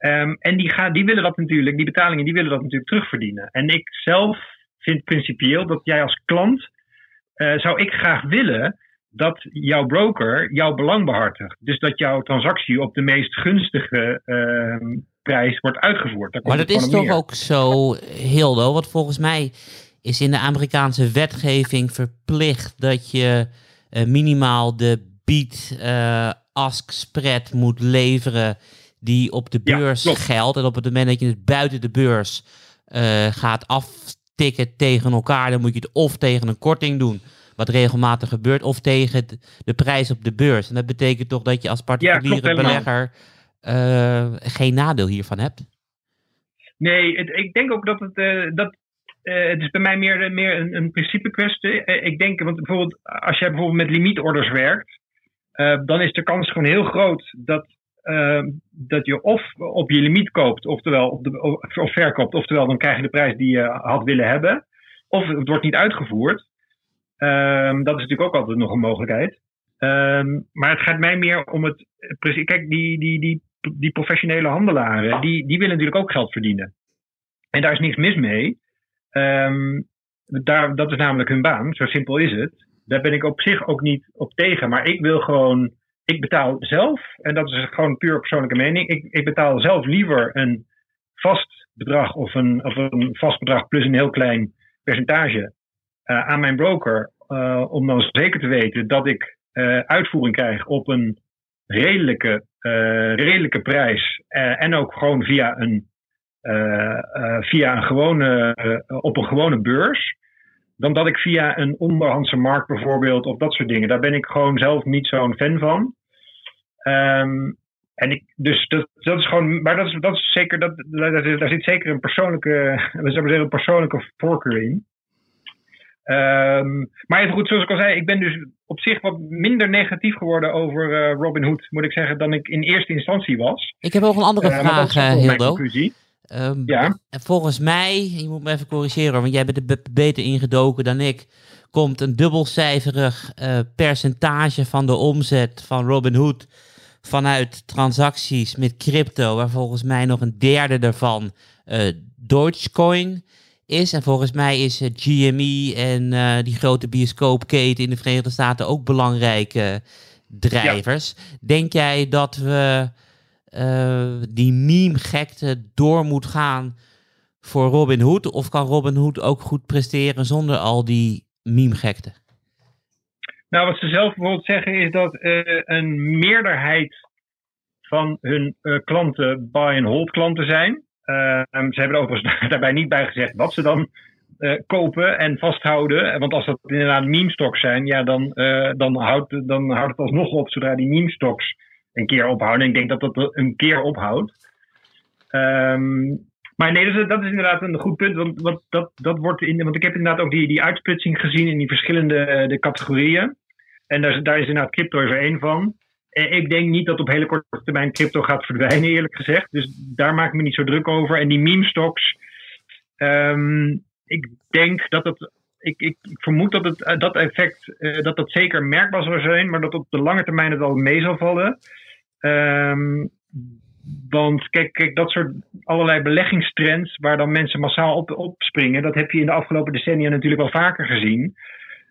[0.00, 3.48] Um, en die, gaan, die willen dat natuurlijk, die betalingen, die willen dat natuurlijk terugverdienen.
[3.50, 4.38] En ik zelf
[4.78, 6.68] vind principieel dat jij als klant,
[7.36, 8.78] uh, zou ik graag willen
[9.10, 11.56] dat jouw broker jouw belang behartigt.
[11.58, 16.44] Dus dat jouw transactie op de meest gunstige uh, prijs wordt uitgevoerd.
[16.44, 19.52] maar dat is toch ook zo, Hildo, want volgens mij
[20.02, 23.46] is in de Amerikaanse wetgeving verplicht dat je
[23.90, 28.56] eh, minimaal de bid-ask spread moet leveren
[29.00, 30.18] die op de Ja, beurs klopt.
[30.18, 30.56] geldt.
[30.58, 32.44] En op het moment dat je het buiten de beurs
[32.84, 37.20] eh, gaat aftikken tegen elkaar, dan moet je het of tegen een korting doen,
[37.56, 39.26] wat regelmatig gebeurt, of tegen
[39.64, 40.68] de, prijs op de beurs.
[40.68, 43.12] En dat betekent toch dat je als particuliere belegger
[43.60, 45.64] eh, geen nadeel hiervan hebt.
[46.76, 48.16] Nee, het- ik denk ook dat het.
[48.16, 48.76] eh, dat,
[49.22, 51.84] het is bij mij meer, meer een, een principe kwestie.
[51.84, 54.98] Ik denk, want bijvoorbeeld, als jij bijvoorbeeld met limietorders werkt,
[55.84, 57.66] dan is de kans gewoon heel groot dat,
[58.02, 61.40] eh, dat je of op je limiet koopt, oftewel op de,
[61.80, 64.64] of, verkoopt, oftewel dan krijg je de prijs die je had willen hebben,
[65.08, 66.48] of het wordt niet uitgevoerd.
[67.16, 69.40] Ehm, dat is natuurlijk ook altijd nog een mogelijkheid.
[69.78, 71.86] Ehm, maar het gaat mij meer om het.
[72.44, 73.42] Kijk, die, die, die,
[73.78, 76.74] die professionele handelaren, die, die willen natuurlijk ook geld verdienen.
[77.50, 78.58] En daar is niks mis mee.
[79.10, 79.80] Ehm,
[80.26, 82.66] daar, dat is namelijk hun baan, zo simpel is het.
[82.84, 84.68] Daar ben ik op zich ook niet op tegen.
[84.68, 85.70] Maar ik wil gewoon,
[86.04, 88.88] ik betaal zelf, en dat is gewoon puur persoonlijke mening.
[88.88, 90.66] Ik, ik betaal zelf liever een
[91.14, 95.52] vast bedrag of een, of een vast bedrag plus een heel klein percentage
[96.02, 97.10] eh, aan mijn broker.
[97.26, 101.18] eh, om dan zeker te weten dat ik eh, uitvoering krijg op een
[101.66, 102.44] redelijke,
[103.14, 104.22] redelijke prijs.
[104.28, 105.88] en ook gewoon via een,
[107.40, 108.54] via een gewone,
[109.00, 110.16] op een gewone beurs.
[110.80, 113.88] Dan dat ik via een onderhandse markt bijvoorbeeld of dat soort dingen.
[113.88, 115.94] Daar ben ik gewoon zelf niet zo'n fan van.
[116.78, 117.52] Ehm,
[117.94, 121.22] en ik, dus dat, dat is gewoon, maar dat is, dat is zeker, dat, daar,
[121.22, 122.48] zit- daar zit zeker een persoonlijke,
[122.92, 124.84] we zouden zeggen, een persoonlijke voorkeur in.
[126.02, 129.68] Ehm, maar even goed, zoals ik al zei, ik ben dus op zich wat minder
[129.68, 133.74] negatief geworden over eh, Robin Hood, moet ik zeggen, dan ik in eerste instantie was.
[133.78, 135.02] Ik heb ook een andere dat vraag, eh,
[135.36, 135.54] Hildo.
[136.30, 136.98] Ehm, Ja.
[137.10, 140.84] En Volgens mij, je moet me even corrigeren, want jij bent er be- beter ingedoken
[140.84, 141.26] dan ik.
[141.70, 146.46] Komt een dubbelcijferig eh, percentage van de omzet van Robinhood
[147.02, 151.32] vanuit transacties met crypto, waar volgens mij nog een derde daarvan
[151.64, 153.24] eh Dogecoin
[153.66, 153.92] is.
[153.92, 158.84] En volgens mij is eh, GME en die grote bioscoopketen in de Verenigde Staten ook
[158.84, 159.82] belangrijke
[160.28, 161.14] drijvers.
[161.40, 162.90] Denk jij dat we
[163.50, 166.76] eh, die meme-gekte door moet gaan
[167.40, 168.30] voor Robin Hood?
[168.32, 172.12] Of kan Robin Hood ook goed presteren zonder al die meme-gekte?
[173.50, 177.08] Nou, wat ze zelf bijvoorbeeld zeggen is dat eh, een meerderheid
[177.80, 180.82] van hun eh, klanten buy-and-hold klanten zijn.
[181.02, 183.88] Eh, ze hebben er overigens daarbij niet bij gezegd wat ze dan
[184.66, 186.18] kopen en vasthouden.
[186.18, 188.30] Want als dat inderdaad meme-stocks zijn, ja, dan,
[188.76, 191.56] dan, houdt, dan houdt het alsnog op zodra die meme-stocks
[191.92, 192.60] een keer ophouden.
[192.60, 194.48] En ik denk dat dat een keer ophoudt.
[195.28, 196.08] Ehm,
[196.56, 198.34] maar nee, dat is, dat is inderdaad een goed punt.
[198.36, 201.58] Want, dat, dat wordt in, want ik heb inderdaad ook die, die uitsplitsing gezien in
[201.58, 203.36] die verschillende eh, de categorieën.
[203.86, 205.74] En daar, daar is inderdaad crypto er één van.
[206.10, 209.46] En ik denk niet dat op hele korte termijn crypto gaat verdwijnen, eerlijk gezegd.
[209.50, 211.20] Dus daar maak ik me niet zo druk over.
[211.20, 212.16] En die meme stocks,
[212.96, 213.68] ehm,
[214.06, 215.30] ik denk dat het.
[215.60, 219.20] Ik, ik, ik vermoed dat het, eh, dat effect eh, dat dat zeker merkbaar zal
[219.20, 221.58] zijn, maar dat op de lange termijn het al mee zal vallen.
[222.18, 223.06] Ehm,
[224.08, 225.32] want kijk, kijk, dat soort
[225.64, 229.72] allerlei beleggingstrends waar dan mensen massaal op, op springen, dat heb je in de afgelopen
[229.72, 231.34] decennia natuurlijk wel vaker gezien.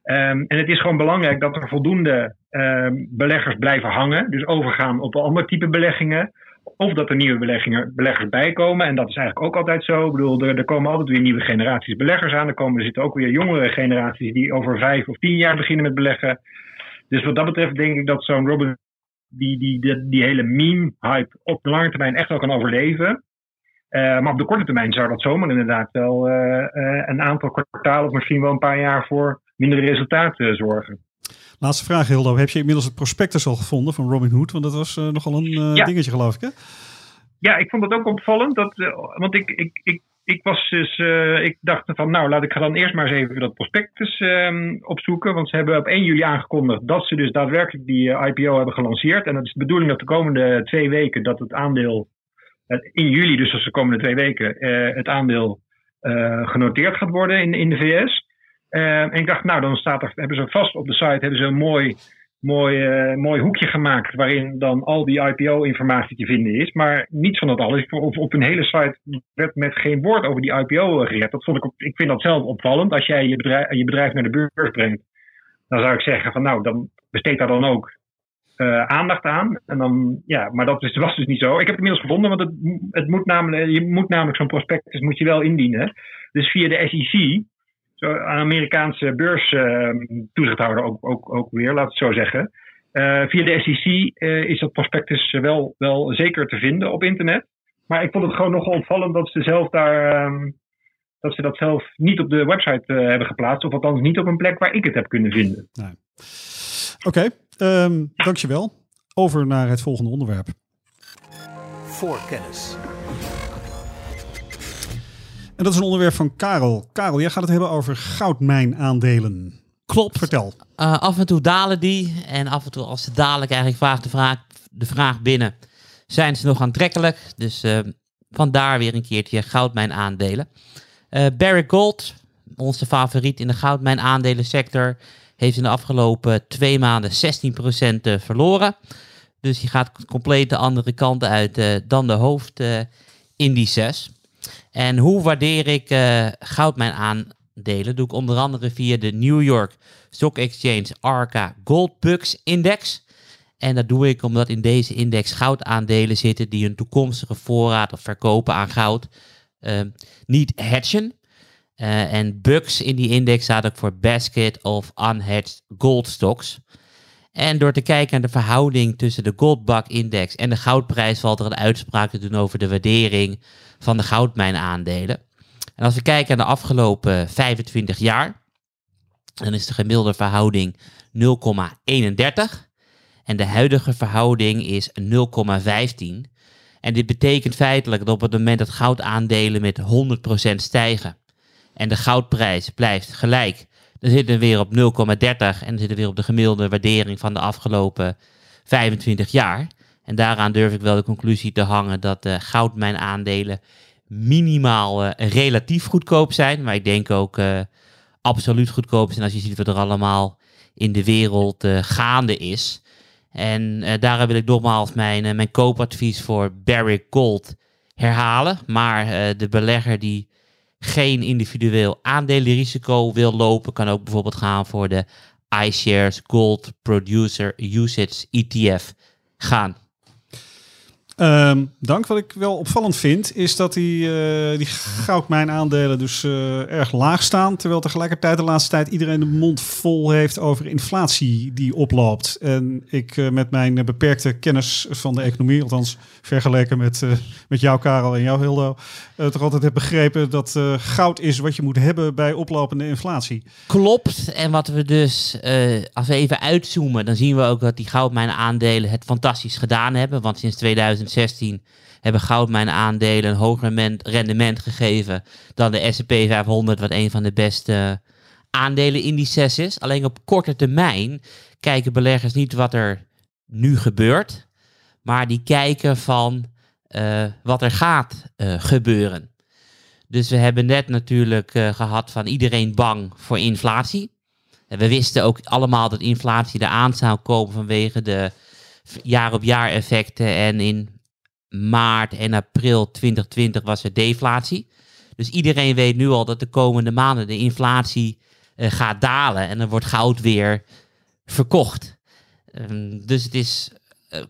[0.03, 5.01] Ehm, en het is gewoon belangrijk dat er voldoende ehm, beleggers blijven hangen, dus overgaan
[5.01, 6.31] op een ander type beleggingen.
[6.77, 7.61] Of dat er nieuwe
[7.95, 8.87] beleggers bijkomen.
[8.87, 10.05] En dat is eigenlijk ook altijd zo.
[10.05, 12.47] Ik bedoel, er, er komen altijd weer nieuwe generaties beleggers aan.
[12.47, 15.85] Er, komen, er zitten ook weer jongere generaties die over vijf of tien jaar beginnen
[15.85, 16.39] met beleggen.
[17.09, 18.77] Dus wat dat betreft denk ik dat zo'n Robin
[19.29, 23.23] die, die, die, hele meme-hype op de lange termijn echt wel kan overleven.
[23.89, 27.51] Eh, maar op de korte termijn zou dat zomaar inderdaad wel eh, eh, een aantal
[27.51, 30.99] kwartalen of misschien wel een paar jaar voor mindere resultaten zorgen.
[31.59, 32.37] Laatste vraag, Hildo.
[32.37, 34.51] Heb je inmiddels het prospectus al gevonden van Robin Hood?
[34.51, 35.85] Want dat was eh, nogal een eh, Ja.
[35.85, 36.47] dingetje, geloof ik, hè?
[37.39, 38.55] Ja, ik vond het ook opvallend.
[38.55, 40.97] Dat, eh, want ik, ik, ik, ik was dus,
[41.43, 44.77] ik dacht van nou, laat ik ga dan eerst maar eens even dat prospectus ehm,
[44.81, 45.33] opzoeken.
[45.33, 49.25] Want ze hebben op 1 juli aangekondigd dat ze dus daadwerkelijk die IPO hebben gelanceerd.
[49.25, 52.07] En dat is de bedoeling dat de komende twee weken dat het aandeel,
[52.91, 54.55] in juli dus als de komende twee weken,
[54.95, 55.59] het aandeel
[56.43, 58.27] genoteerd gaat worden in, in de VS.
[58.69, 61.37] Eh, en ik dacht, nou, dan staat er, hebben ze vast op de site hebben
[61.37, 61.95] ze een mooi,
[62.39, 66.71] mooi, eh, mooi hoekje gemaakt waarin dan al die IPO-informatie te vinden is.
[66.71, 67.85] Maar niets van dat alles.
[67.89, 68.97] Op, op een hele site
[69.33, 71.31] werd met geen woord over die IPO gered.
[71.31, 72.91] Dat vond ik, ik vind dat zelf opvallend.
[72.91, 75.03] Als jij je bedrijf, je bedrijf naar de beurs brengt,
[75.67, 77.97] dan zou ik zeggen van nou, dan besteed daar dan ook
[78.55, 79.59] eh, aandacht aan.
[79.65, 81.53] En dan, ja, maar dat is, was dus niet zo.
[81.53, 82.51] Ik heb het inmiddels gevonden, want het,
[82.91, 85.93] het moet namelijk, je moet namelijk zo'n prospectus moet je wel indienen.
[86.31, 87.43] Dus via de SEC
[87.99, 92.51] zo een Amerikaanse beurstoezichthouder ook, ook, ook weer, laat het zo zeggen.
[92.91, 97.45] Eh, via de SEC eh, is dat prospectus wel, wel zeker te vinden op internet.
[97.87, 100.25] Maar ik vond het gewoon nogal opvallend dat ze zelf daar.
[100.25, 100.49] ehm,
[101.19, 103.65] dat ze dat zelf niet op de website eh, hebben geplaatst.
[103.65, 105.69] Of althans niet op een plek waar ik het heb kunnen vinden.
[107.05, 108.73] Oké, ehm, dankjewel.
[109.15, 110.47] Over naar het volgende onderwerp.
[111.83, 112.77] Voorkennis.
[115.59, 116.89] En dat is een onderwerp van Karel.
[116.91, 119.59] Karel, jij gaat het hebben over goudmijnaandelen.
[119.85, 120.17] Klopt.
[120.17, 120.53] Vertel.
[120.75, 122.23] Eh, af en toe dalen die.
[122.27, 124.37] En af en toe, als ze dadelijk eigenlijk vraagt de vraag,
[124.71, 125.55] de vraag binnen,
[126.07, 127.17] zijn ze nog aantrekkelijk.
[127.35, 127.79] Dus eh,
[128.31, 130.47] vandaar weer een keertje goudmijnaandelen.
[131.09, 132.13] Eh Barrick Gold,
[132.55, 134.97] onze favoriet in de goudmijnaandelensector,
[135.35, 137.13] heeft in de afgelopen twee maanden 16%
[138.01, 138.75] eh, verloren.
[139.41, 144.09] Dus die gaat compleet de andere kant uit dan de hoofdindices.
[144.71, 147.95] En hoe waardeer ik eh goudmijnaandelen?
[147.95, 149.77] Doe ik onder andere via de New York
[150.09, 153.05] Stock Exchange Arca Gold Bucks Index.
[153.57, 158.01] En dat doe ik omdat in deze index goudaandelen zitten die een toekomstige voorraad of
[158.01, 159.07] verkopen aan goud
[159.59, 159.81] eh,
[160.25, 161.13] niet hedgen.
[161.75, 166.59] Eh, en Bucks in die index staat ook voor Basket of Unhedged Gold Stocks.
[167.31, 171.39] En door te kijken naar de verhouding tussen de Goldbug Index en de goudprijs valt
[171.39, 173.39] er een uitspraak te doen over de waardering
[173.79, 175.21] van de goudmijnaandelen.
[175.75, 178.41] En als we kijken naar de afgelopen 25 jaar,
[179.33, 180.77] dan is de gemiddelde verhouding
[181.13, 182.67] 0,31.
[183.23, 186.31] En de huidige verhouding is 0,15.
[186.79, 189.79] En dit betekent feitelijk dat op het moment dat goudaandelen met
[190.51, 191.17] 100% stijgen
[191.73, 193.67] en de goudprijs blijft gelijk,
[193.99, 197.19] dan zitten we weer op 0,30 en dan zitten we weer op de gemiddelde waardering
[197.19, 198.17] van de afgelopen
[198.63, 199.67] 25 jaar.
[200.03, 203.59] En daaraan durf ik wel de conclusie te hangen dat de goudmijnaandelen
[204.07, 206.63] minimaal eh, relatief goedkoop zijn.
[206.63, 207.59] Maar ik denk ook eh,
[208.21, 210.39] absoluut goedkoop zijn als je ziet wat er allemaal
[210.73, 212.81] in de wereld eh, gaande is.
[213.31, 217.55] En eh daarom wil ik nogmaals mijn, eh, mijn koopadvies voor Barrick Gold
[217.95, 218.59] herhalen.
[218.65, 220.28] Maar eh, de belegger die
[220.79, 225.05] geen individueel aandelenrisico wil lopen, kan ook bijvoorbeeld gaan voor de
[225.65, 228.93] iShares Gold Producer Usage ETF
[229.37, 229.75] gaan.
[231.19, 232.07] Ehm, dank.
[232.07, 234.67] Wat ik wel opvallend vind, is dat die, eh die
[235.05, 237.55] goudmijnaandelen dus eh, erg laag staan.
[237.55, 242.35] Terwijl tegelijkertijd de laatste tijd iedereen de mond vol heeft over inflatie die oploopt.
[242.35, 247.03] En ik eh, met mijn beperkte kennis van de economie, althans vergeleken met,
[247.49, 248.75] met jou Karel en jou Hildo,
[249.27, 253.43] toch altijd heb begrepen dat eh, goud is wat je moet hebben bij oplopende inflatie.
[253.67, 254.31] Klopt.
[254.31, 257.87] En wat we dus, eh, als we even uitzoomen, dan zien we ook dat die
[257.87, 260.21] goudmijnaandelen het fantastisch gedaan hebben.
[260.21, 261.63] Want sinds 2016
[262.01, 267.33] hebben goudmijnaandelen een hoger rendement- rendement gegeven dan de S&P 500, wat een van de
[267.33, 268.01] beste
[268.49, 269.79] aandelenindices is.
[269.79, 271.21] Alleen op korte termijn
[271.59, 273.05] kijken beleggers niet wat er
[273.45, 274.47] nu gebeurt,
[275.01, 276.45] maar die kijken van
[276.89, 279.31] eh, wat er gaat eh, gebeuren.
[280.07, 284.11] Dus we hebben net natuurlijk eh, gehad van iedereen bang voor inflatie.
[284.67, 288.31] En we wisten ook allemaal dat inflatie eraan zou komen vanwege de
[289.03, 290.27] jaar op jaar effecten.
[290.27, 290.89] En in
[291.49, 294.67] maart en april 2020 was er deflatie.
[295.15, 298.19] Dus iedereen weet nu al dat de komende maanden de inflatie
[298.57, 299.47] gaat dalen.
[299.47, 300.63] En dan wordt goud weer
[301.25, 301.97] verkocht.
[302.51, 303.69] Ehm, dus het is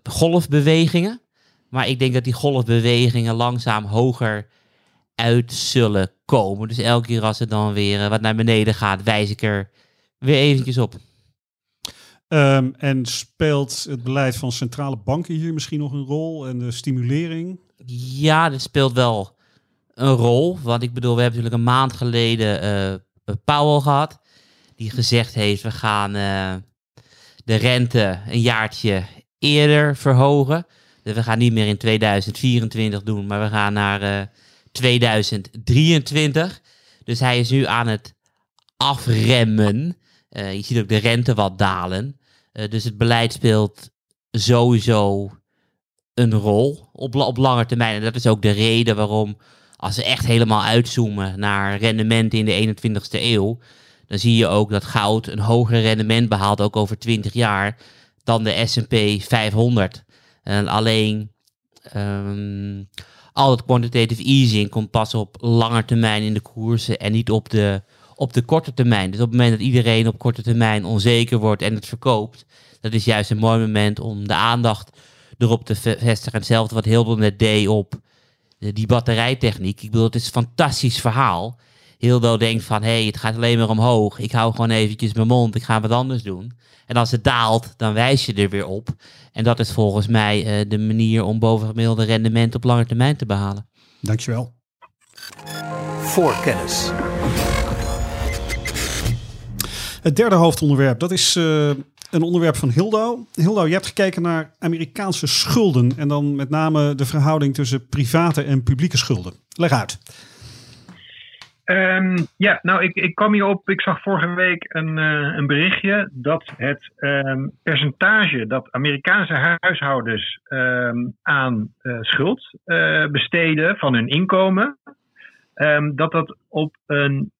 [0.04, 1.22] golfbewegingen.
[1.70, 4.48] Maar ik denk dat die golfbewegingen langzaam hoger
[5.16, 6.68] uit zullen komen.
[6.68, 9.70] Dus elke keer als het dan weer eh, wat naar beneden gaat, wijs ik er
[10.18, 10.96] weer eventjes op.
[12.28, 16.72] Ehm, en speelt het beleid van centrale banken hier misschien nog een rol en de
[16.72, 17.60] stimulering?
[18.16, 19.38] Ja, dit speelt wel
[19.94, 20.60] een rol.
[20.62, 22.94] Want ik bedoel, we hebben natuurlijk een maand geleden eh
[23.46, 24.20] Powell gehad.
[24.76, 26.56] Die gezegd heeft, we gaan eh,
[27.46, 29.04] de rente een jaartje
[29.40, 30.66] eerder verhogen.
[31.10, 34.22] Dus we gaan niet meer in 2024 doen, maar we gaan naar eh,
[34.72, 36.62] 2023.
[37.04, 38.14] Dus hij is nu aan het
[38.78, 39.98] afremmen.
[40.30, 42.20] Eh, je ziet ook de rente wat dalen.
[42.52, 43.90] Eh, dus het beleid speelt
[44.32, 45.32] sowieso
[46.14, 47.96] een rol op, op lange termijn.
[47.96, 49.38] En dat is ook de reden waarom,
[49.76, 53.60] als we echt helemaal uitzoomen naar rendementen in de 21ste eeuw,
[54.08, 57.78] dan zie je ook dat goud een hoger rendement behaalt, ook over 20 jaar,
[58.24, 60.08] dan de S&P 500.
[60.44, 61.32] En alleen
[61.84, 62.84] ehm,
[63.34, 67.50] al het quantitative easing komt pas op lange termijn in de koersen en niet op
[67.50, 67.82] de,
[68.16, 69.12] op de korte termijn.
[69.12, 72.46] Dus op het moment dat iedereen op korte termijn onzeker wordt en het verkoopt,
[72.82, 74.98] dat is juist een mooi moment om de aandacht
[75.38, 76.32] erop te ve- vestigen.
[76.34, 77.94] En Hetzelfde wat Hildo net deed op
[78.58, 79.82] de- die batterijtechniek.
[79.82, 81.60] Ik bedoel, het is een fantastisch verhaal.
[82.00, 84.20] Hildo denkt van, hé, hey, het gaat alleen maar omhoog.
[84.20, 86.52] Ik hou gewoon eventjes mijn mond, ik ga wat anders doen.
[86.86, 88.90] En als het daalt, dan wijs je er weer op.
[89.32, 93.26] En dat is volgens mij uh, de manier om bovengemiddelde rendement op lange termijn te
[93.26, 93.70] behalen.
[94.02, 94.54] Dankjewel.
[96.00, 96.92] Voorkennis.
[100.02, 101.70] Het derde hoofdonderwerp, dat is uh,
[102.12, 103.26] een onderwerp van Hildo.
[103.34, 108.42] Hildo, je hebt gekeken naar Amerikaanse schulden en dan met name de verhouding tussen private
[108.42, 109.34] en publieke schulden.
[109.50, 109.98] Leg uit.
[111.72, 113.70] Um, ja, nou, ik, ik kwam hierop.
[113.70, 120.40] Ik zag vorige week een, uh, een berichtje dat het um, percentage dat Amerikaanse huishoudens
[120.50, 124.78] um, aan uh, schuld uh, besteden van hun inkomen,
[125.96, 127.32] dat dat op, een,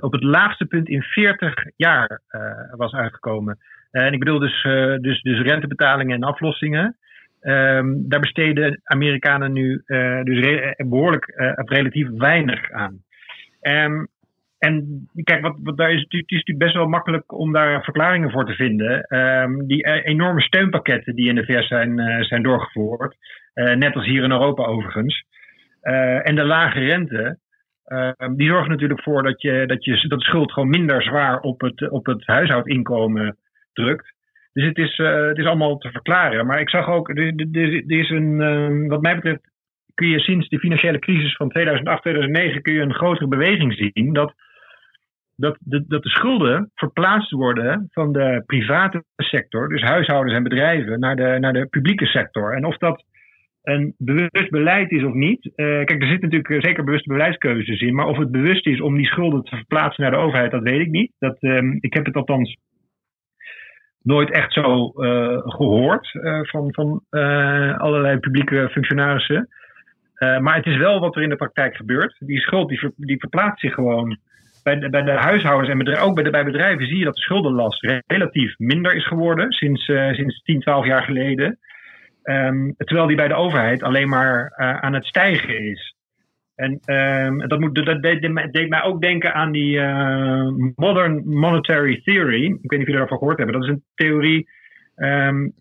[0.00, 2.20] op het laagste punt in 40 jaar
[2.76, 3.58] was uitgekomen.
[3.90, 4.62] en ik bedoel dus,
[5.00, 6.96] dus, dus rentebetalingen en aflossingen.
[8.08, 9.82] daar besteden Amerikanen nu
[10.22, 13.06] dus re behoorlijk relatief weinig aan.
[13.68, 14.08] Um,
[14.58, 18.30] en kijk, wat, wat daar is, het is natuurlijk best wel makkelijk om daar verklaringen
[18.30, 19.16] voor te vinden.
[19.18, 23.16] Um, die e-, enorme steunpakketten die in de VS zijn, uh, zijn doorgevoerd,
[23.54, 25.24] uh, net als hier in Europa overigens.
[25.82, 27.38] Uh, en de lage rente,
[28.36, 31.90] die zorgen natuurlijk voor dat, je, dat, je, dat schuld gewoon minder zwaar op het,
[31.90, 33.36] op het huishoudinkomen
[33.72, 34.12] drukt.
[34.52, 36.46] Dus het is, het is allemaal te verklaren.
[36.46, 37.16] Maar ik zag ook, er,
[37.52, 39.47] er is een, wat mij betreft,
[39.98, 44.12] kun je sinds de financiële crisis van 2008, 2009 kun je een grotere beweging zien
[44.12, 44.34] dat,
[45.36, 51.00] dat, de, dat de schulden verplaatst worden van de private sector, dus huishoudens en bedrijven,
[51.00, 52.54] naar de, naar de publieke sector.
[52.54, 53.04] En of dat
[53.62, 55.44] een bewust beleid is of niet.
[55.44, 57.94] Uh, kijk, er zitten natuurlijk zeker bewuste beleidskeuzes in.
[57.94, 60.80] Maar of het bewust is om die schulden te verplaatsen naar de overheid, dat weet
[60.80, 61.12] ik niet.
[61.18, 62.56] Dat, uh, ik heb het althans
[64.02, 66.08] nooit echt zo uh, gehoord
[66.42, 67.02] van, van
[67.78, 69.48] allerlei publieke functionarissen.
[70.18, 72.16] Uh, maar het is wel wat er in de praktijk gebeurt.
[72.18, 74.18] Die schuld die, die verplaatst zich gewoon.
[74.62, 77.20] Bij de, bij de huishoudens en ook bij, de, bij bedrijven zie je dat de
[77.20, 81.58] schuldenlast relatief minder is geworden sinds, uh, sinds 10, 12 jaar geleden.
[82.22, 85.96] Um, terwijl die bij de overheid alleen maar uh, aan het stijgen is.
[86.54, 89.80] En um, dat, moet, dat deed, mij ook denken aan die
[90.74, 92.44] Modern Monetary Theory.
[92.44, 93.60] Ik weet niet of jullie daarvan gehoord hebben.
[93.60, 94.48] Dat is een theorie
[94.96, 95.54] um,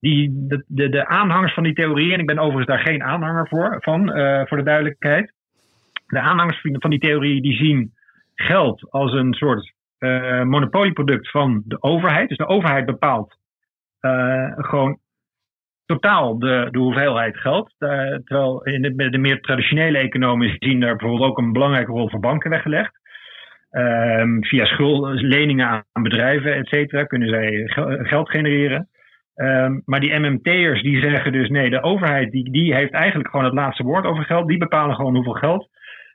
[0.00, 3.48] die, de, de, de, aanhangers van die theorie, en ik ben overigens daar geen aanhanger
[3.48, 5.32] voor, van, uh, voor de duidelijkheid.
[6.06, 7.92] De aanhangers van die theorie die zien
[8.34, 12.28] geld als een soort uh, monopolieproduct van de overheid.
[12.28, 13.36] Dus de overheid bepaalt
[14.00, 14.98] uh, gewoon
[15.86, 17.74] totaal de, de hoeveelheid geld.
[17.78, 22.20] terwijl in de, de, meer traditionele economen zien daar bijvoorbeeld ook een belangrijke rol voor
[22.20, 22.96] banken weggelegd.
[23.70, 27.62] Um, via schuld, leningen aan bedrijven, et cetera, kunnen zij
[28.02, 28.88] geld genereren.
[29.40, 33.44] Um, maar die MMT'ers die zeggen dus nee, de overheid die, die heeft eigenlijk gewoon
[33.44, 34.48] het laatste woord over geld.
[34.48, 35.68] Die bepalen gewoon hoeveel geld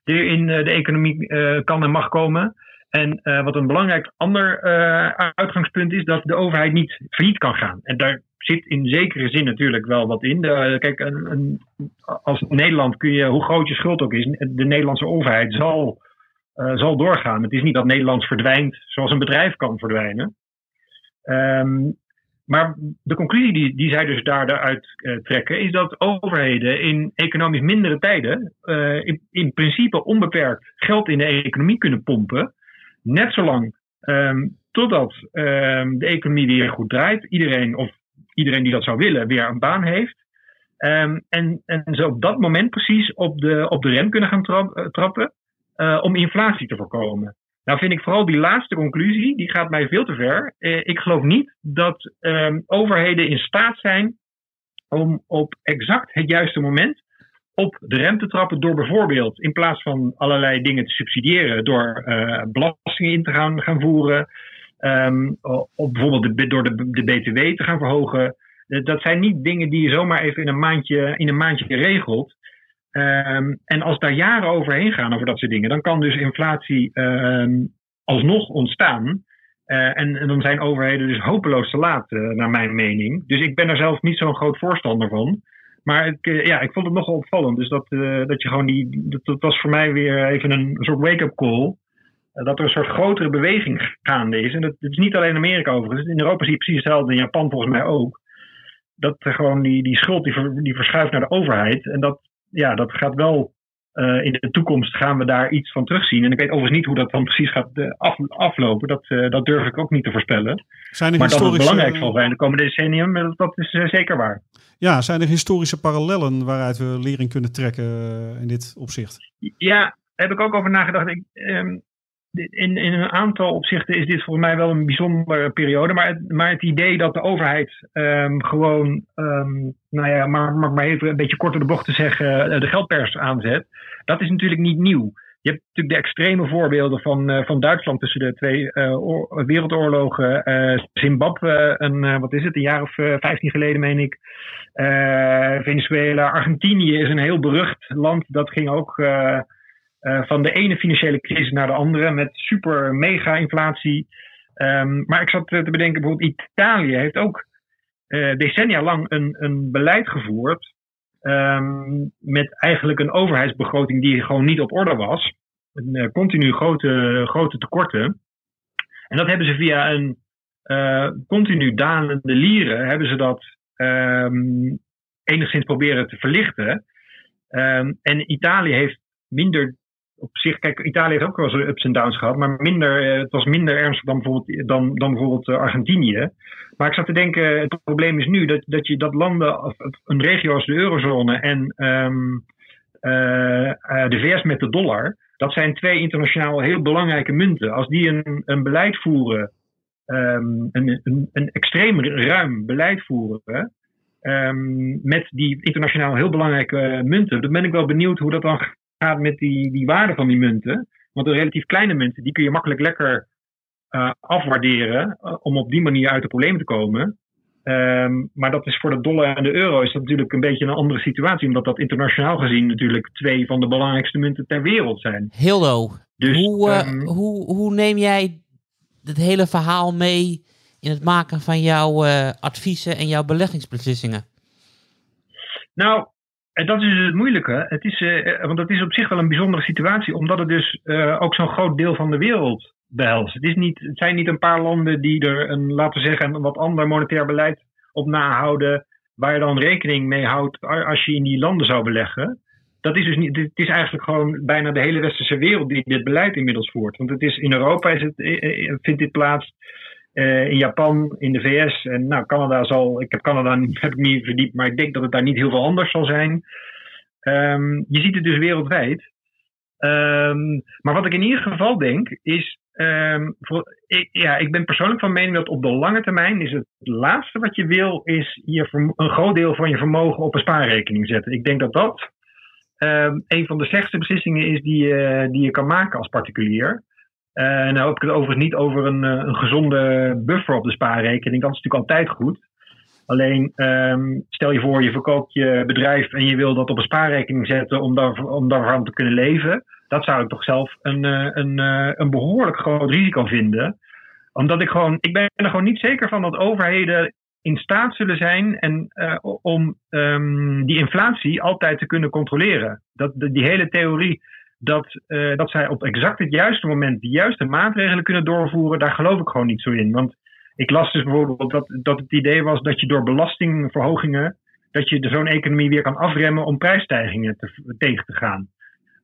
[0.03, 2.55] er in uh, de economie uh, kan en mag komen.
[2.89, 4.61] En uh, wat een belangrijk ander
[5.35, 7.79] uitgangspunt is, dat de overheid niet failliet kan gaan.
[7.83, 10.41] En daar zit in zekere zin natuurlijk wel wat in.
[10.79, 11.61] Kijk, een,
[12.23, 16.01] als Nederland kun je, hoe groot je schuld ook is, de Nederlandse overheid zal,
[16.53, 17.43] zal doorgaan.
[17.43, 20.35] Het is niet dat Nederland verdwijnt zoals een bedrijf kan verdwijnen.
[21.23, 21.97] Um,
[22.45, 27.61] maar de conclusie die, die zij dus daaruit uh, trekken, is dat overheden in economisch
[27.61, 32.53] mindere tijden uh, in, in, principe onbeperkt geld in de economie kunnen pompen.
[33.01, 37.91] Net zolang um, totdat um, de economie weer goed draait, iedereen of
[38.33, 40.15] iedereen die dat zou willen weer een baan heeft.
[40.77, 44.71] Um, en, en ze op dat moment precies op de, op de rem kunnen gaan
[44.73, 45.33] uh, trappen
[46.01, 47.35] om inflatie te voorkomen.
[47.63, 50.55] Nou vind ik vooral die laatste conclusie, die gaat mij veel te ver.
[50.59, 54.17] Eh, ik geloof niet dat eh, overheden in staat zijn
[54.89, 57.03] om op exact het juiste moment
[57.55, 62.03] op de rem te trappen door bijvoorbeeld in plaats van allerlei dingen te subsidiëren, door
[62.05, 64.27] uh, belastingen in te gaan, gaan voeren,
[64.79, 65.37] um,
[65.75, 68.35] of bijvoorbeeld de, door de, de BTW te gaan verhogen.
[68.67, 72.35] Dat zijn niet dingen die je zomaar even in een maandje, in een maandje regelt.
[72.93, 76.99] Um, en als daar jaren overheen gaan over dat soort dingen, dan kan dus inflatie
[76.99, 79.23] um, alsnog ontstaan.
[79.67, 83.27] Uh, en, dan zijn overheden dus hopeloos te laat, uh, naar mijn mening.
[83.27, 85.41] Dus ik ben er zelf niet zo'n groot voorstander van.
[85.83, 87.57] Maar ik, uh, ja, ik vond het nogal opvallend.
[87.57, 87.85] Dus dat,
[88.27, 89.05] dat je gewoon die.
[89.23, 91.75] Dat, was voor mij weer even een soort wake-up call.
[92.33, 94.53] dat er een soort grotere beweging gaande is.
[94.53, 96.07] En dat, is niet alleen in Amerika overigens.
[96.07, 97.11] In Europa zie je precies hetzelfde.
[97.13, 98.21] In Japan volgens mij ook.
[98.95, 101.85] Dat gewoon die, die schuld die, die verschuift naar de overheid.
[101.85, 102.19] En dat,
[102.53, 103.53] ja, dat gaat wel
[103.93, 106.23] uh, in de toekomst gaan we daar iets van terugzien.
[106.23, 108.87] En ik weet overigens niet hoe dat dan precies gaat af, aflopen.
[108.87, 110.65] Dat, uh, dat durf ik ook niet te voorspellen.
[110.91, 111.57] Zijn er maar historische...
[111.57, 114.41] dat het belangrijk zal zijn de komende decennium, dat, dat is zeker waar.
[114.77, 117.83] Ja, zijn er historische parallellen waaruit we lering kunnen trekken
[118.41, 119.31] in dit opzicht?
[119.57, 121.07] Ja, heb ik ook over nagedacht.
[121.07, 121.77] Ik, ehm,
[122.33, 125.93] in, in een aantal opzichten is dit volgens mij wel een bijzondere periode.
[125.93, 130.71] Maar het, maar het idee dat de overheid ehm, gewoon, ehm, nou ja, maar, maar,
[130.71, 133.67] maar even een beetje korter de bocht te zeggen, eh, de geldpers aanzet.
[134.05, 135.11] Dat is natuurlijk niet nieuw.
[135.41, 140.43] Je hebt natuurlijk de extreme voorbeelden van, uh, van Duitsland tussen de twee oor, wereldoorlogen.
[140.93, 144.17] Zimbabwe, een, wat is het, een jaar of vijftien geleden meen ik.
[145.63, 148.25] Venezuela, Argentinië is een heel berucht land.
[148.27, 148.95] Dat ging ook
[150.27, 154.07] van de ene financiële crisis naar de andere met super mega inflatie.
[154.55, 157.45] Um, maar ik zat te bedenken, bijvoorbeeld Italië heeft ook
[158.37, 160.73] decennia lang een, een beleid gevoerd
[161.25, 165.33] Um, met eigenlijk een overheidsbegroting die gewoon niet op orde was.
[165.73, 168.19] Een, continu grote, grote tekorten.
[169.07, 170.17] En dat hebben ze via een
[171.27, 173.43] continu dalende lieren, hebben ze dat
[173.75, 174.79] um,
[175.23, 176.85] enigszins proberen te verlichten.
[178.01, 179.75] En Italië heeft minder
[180.23, 183.31] op zich, kijk, Italië heeft ook wel zijn ups en downs gehad, maar minder, het
[183.31, 186.29] was minder ernstig dan bijvoorbeeld, dan, dan bijvoorbeeld Argentinië.
[186.77, 190.21] Maar ik zat te denken, het probleem is nu dat, dat je dat landen, een
[190.21, 192.09] regio als de eurozone en uh,
[194.09, 197.71] de VS met de dollar, dat zijn twee internationaal heel belangrijke munten.
[197.71, 199.51] Als die een, een beleid voeren,
[200.05, 203.71] um, een, een, een extreem ruim beleid voeren,
[204.21, 208.59] um, met die internationaal heel belangrijke munten, dan ben ik wel benieuwd hoe dat dan
[209.03, 210.87] gaat met die, die waarde van die munten.
[211.13, 213.27] Want de relatief kleine munten, die kun je makkelijk lekker
[213.89, 217.17] uh, afwaarderen uh, om op die manier uit de problemen te komen.
[217.63, 220.65] Um, maar dat is voor de dollar en de euro is dat natuurlijk een beetje
[220.65, 225.01] een andere situatie, omdat dat internationaal gezien natuurlijk twee van de belangrijkste munten ter wereld
[225.01, 225.31] zijn.
[225.35, 228.41] Hildo, dus, hoe, uh, um, hoe, hoe neem jij
[229.03, 230.43] het hele verhaal mee
[230.79, 232.05] in het maken van jouw
[232.39, 234.25] adviezen en jouw beleggingsbeslissingen?
[235.73, 236.07] Nou,
[236.53, 237.65] en dat is het moeilijke.
[237.67, 237.99] Het is,
[238.41, 240.79] want dat is op zich wel een bijzondere situatie, omdat het dus
[241.19, 243.33] ook zo'n groot deel van de wereld behelst.
[243.33, 246.41] Het, is niet, zijn niet een paar landen die er een, laten we zeggen, een
[246.41, 248.85] wat ander monetair beleid op nahouden,
[249.15, 252.39] waar je dan rekening mee houdt als je in die landen zou beleggen.
[252.81, 256.03] Dat is dus niet, het is eigenlijk gewoon bijna de hele westerse wereld die dit
[256.03, 256.97] beleid inmiddels voert.
[256.97, 258.13] Want het is, in Europa is het,
[258.81, 259.53] vindt dit plaats,
[260.13, 263.97] uh, in Japan, in de VS en nou, Canada zal, ik heb Canada heb ik
[263.97, 266.43] niet verdiept, maar ik denk dat het daar niet heel veel anders zal zijn.
[267.21, 269.11] Um, je ziet het dus wereldwijd.
[269.77, 274.65] Um, maar wat ik in ieder geval denk, is Um, voor, ik, ja, ik ben
[274.65, 278.41] persoonlijk van mening dat op de lange termijn is het laatste wat je wil, is
[278.45, 281.31] je een groot deel van je vermogen op een spaarrekening zetten.
[281.31, 282.11] Ik denk dat dat
[283.27, 286.83] een van de slechtste beslissingen is die, uh, die je kan maken als particulier.
[287.33, 290.71] Uh, nou heb ik het overigens niet over een, uh, een gezonde buffer op de
[290.71, 291.41] spaarrekening.
[291.41, 292.51] Dat is natuurlijk altijd goed.
[293.05, 296.83] Alleen um, stel je voor, je verkoopt je bedrijf en je wil dat op een
[296.83, 299.63] spaarrekening zetten om, daar, om daarvan te kunnen leven
[299.93, 301.57] dat zou ik toch zelf een, een,
[302.01, 303.77] een behoorlijk groot risico vinden.
[304.31, 308.17] Omdat ik gewoon, ik ben er gewoon niet zeker van dat overheden in staat zullen
[308.17, 308.87] zijn en,
[309.41, 312.81] om um, die inflatie altijd te kunnen controleren.
[312.93, 314.21] Dat, die hele theorie
[314.63, 318.91] dat, uh, dat zij op exact het juiste moment de juiste maatregelen kunnen doorvoeren, daar
[318.91, 319.91] geloof ik gewoon niet zo in.
[319.91, 320.15] Want
[320.55, 324.37] ik las dus bijvoorbeeld dat, dat het idee was dat je door belastingverhogingen,
[324.71, 328.47] dat je zo'n economie weer kan afremmen om prijsstijgingen te, tegen te gaan.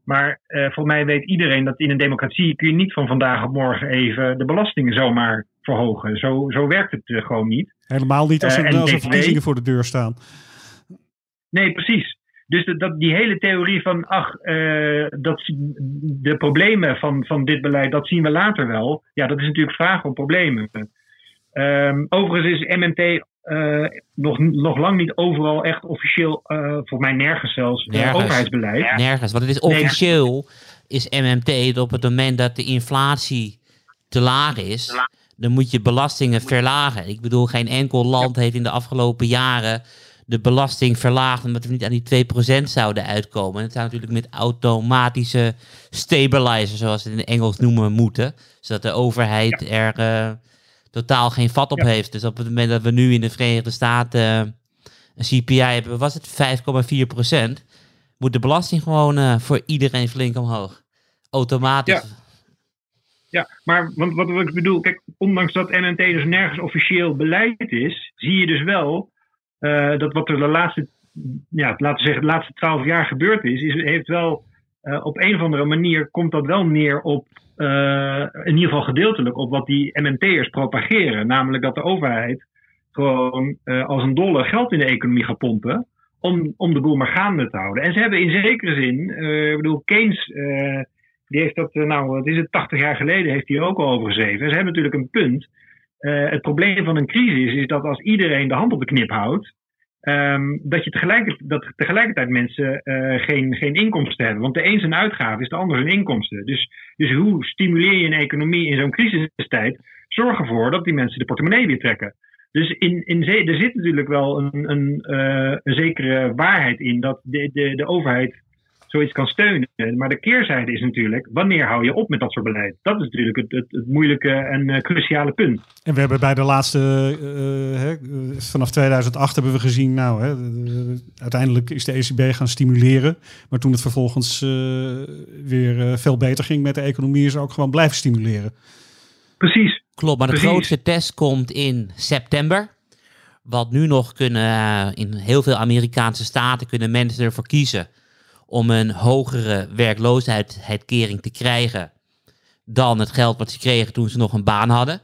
[0.04, 3.44] Maar uh, volgens mij weet iedereen dat in een democratie kun je niet van vandaag
[3.44, 6.18] op morgen even de belastingen zomaar verhogen.
[6.18, 7.74] Zo, zo werkt het uh, gewoon niet.
[7.88, 10.14] Helemaal niet als er, uh, als er verkiezingen voor de deur staan.
[11.50, 12.19] Nee, precies.
[12.50, 14.32] Dus de, dat, die hele theorie van, ach,
[15.10, 15.42] dat,
[16.02, 19.04] de problemen van, van dit beleid, dat zien we later wel.
[19.14, 20.70] Ja, dat is natuurlijk vragen om problemen.
[21.54, 27.12] Um, overigens is MMT uh, nog, nog lang niet overal echt officieel, uh, voor mij
[27.12, 28.24] nergens zelfs, uh, nergens.
[28.24, 28.98] overheidsbeleid.
[28.98, 30.50] Nergens, want het is officieel
[30.88, 33.60] is MMT op het moment dat de inflatie
[34.10, 34.94] te laag is,
[35.36, 37.08] dan moet je belastingen verlagen.
[37.08, 39.82] Ik bedoel, geen enkel land heeft in de afgelopen jaren
[40.30, 42.26] de belasting verlaagd omdat we niet aan die
[42.62, 43.58] 2% zouden uitkomen.
[43.58, 45.56] En het zou natuurlijk met automatische
[45.90, 48.34] stabilizers, zoals ze het in het Engels noemen, moeten.
[48.60, 49.96] Zodat de overheid ja.
[49.96, 50.40] er
[50.92, 51.86] totaal geen vat op ja.
[51.86, 52.12] heeft.
[52.12, 54.40] Dus op het moment dat we nu in de Verenigde Staten uh,
[55.16, 56.60] een CPI hebben, was het
[56.94, 57.66] 5,4 procent,
[58.18, 60.82] moet de belasting gewoon uh, voor iedereen flink omhoog.
[61.30, 61.94] Automatisch.
[61.94, 62.18] Ja.
[63.32, 68.12] Ja, maar wat, wat ik bedoel, kijk, ondanks dat NNT dus nergens officieel beleid is,
[68.16, 69.12] zie je dus wel
[69.98, 70.88] dat wat er de laatste,
[71.50, 74.44] ja, laten zeggen, de laatste twaalf jaar gebeurd is, is heeft wel
[74.84, 78.82] uh, op een of andere manier komt dat wel neer op uh, in ieder geval
[78.82, 81.28] gedeeltelijk op wat die MNT'ers propageren.
[81.28, 82.46] Namelijk dat de overheid
[82.92, 85.88] gewoon als een dolle geld in de economie gaat pompen.
[86.22, 87.84] Om, om de boel maar gaande te houden.
[87.84, 89.10] En ze hebben in zekere zin,
[89.52, 90.32] ik bedoel, Keynes
[91.30, 94.08] die heeft dat, nou, wat is het, 80 jaar geleden heeft hij ook al over
[94.08, 94.50] geschreven.
[94.50, 95.48] Ze hebben natuurlijk een punt.
[96.00, 99.54] Het probleem van een crisis is dat als iedereen de hand op de knip houdt,
[100.00, 102.82] ehm, dat, je tegelijkertijd, dat tegelijkertijd mensen
[103.26, 104.44] geen, geen inkomsten hebben.
[104.44, 106.46] Want de een zijn uitgave is de ander zijn inkomsten.
[106.46, 109.80] Dus, dus hoe stimuleer je een economie in zo'n crisistijd?
[110.08, 112.16] Zorg ervoor dat die mensen de portemonnee weer trekken.
[112.52, 117.20] Dus in, in er zit natuurlijk wel een, een, uh, een zekere waarheid in dat
[117.24, 118.44] de, de, de overheid
[118.92, 119.68] zoiets kan steunen.
[119.96, 122.76] Maar de keerzijde is natuurlijk, wanneer hou je op met dat soort beleid?
[122.82, 125.62] Dat is natuurlijk het, het, het moeilijke en uh, cruciale punt.
[125.84, 127.96] En we hebben bij de laatste, uh, hè,
[128.42, 130.36] vanaf 2008 hebben we gezien, nou, hè,
[131.22, 133.18] uiteindelijk is de ECB gaan stimuleren.
[133.50, 134.40] Maar toen het vervolgens
[135.46, 138.52] weer veel beter ging met de economie, is ook gewoon blijven stimuleren.
[139.38, 139.84] Precies.
[139.96, 142.70] Klopt, maar de grootste test komt in september.
[143.44, 147.88] Wat nu nog kunnen, eh, in heel veel Amerikaanse staten kunnen mensen ervoor kiezen
[148.50, 151.92] om een hogere werkloosheidskering te krijgen
[152.66, 155.02] dan het geld wat ze kregen toen ze nog een baan hadden.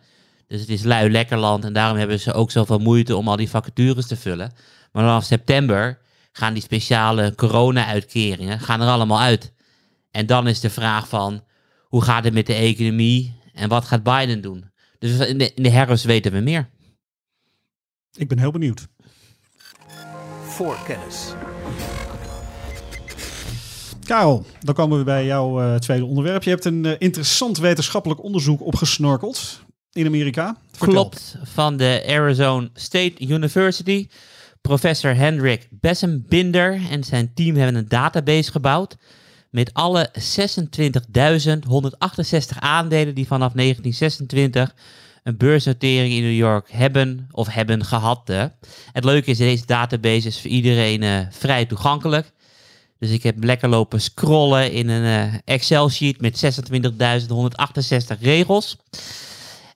[0.48, 3.36] Dus het is lui lekker land en daarom hebben ze ook zoveel moeite om al
[3.36, 4.54] die vacatures te vullen.
[4.92, 5.98] Maar vanaf september
[6.32, 9.54] gaan die speciale corona-uitkeringen gaan er allemaal uit.
[10.12, 11.44] En dan is de vraag van
[11.82, 14.72] hoe gaat het met de economie en wat gaat Biden doen?
[15.00, 16.70] Dus in de, in de herfst weten we meer.
[18.14, 18.88] Ik ben heel benieuwd.
[20.44, 21.34] Voorkennis.
[24.06, 26.44] Karel, dan komen we bij jouw uh, tweede onderwerp.
[26.44, 30.58] Je hebt een uh, interessant wetenschappelijk onderzoek opgesnorkeld in Amerika.
[30.72, 30.94] Vertel.
[30.94, 34.08] Klopt, van de Arizona State University.
[34.62, 38.96] Professor Hendrik Bessembinder en zijn team hebben een database gebouwd
[39.50, 40.18] met alle 26.168
[42.60, 44.76] aandelen die vanaf 1926
[45.24, 48.28] een beursnotering in New York hebben of hebben gehad.
[48.92, 52.32] Het leuke is, deze database is voor iedereen uh, vrij toegankelijk.
[53.00, 56.46] Dus ik heb lekker lopen scrollen in een uh, Excel-sheet met
[58.18, 58.78] 26.168 regels.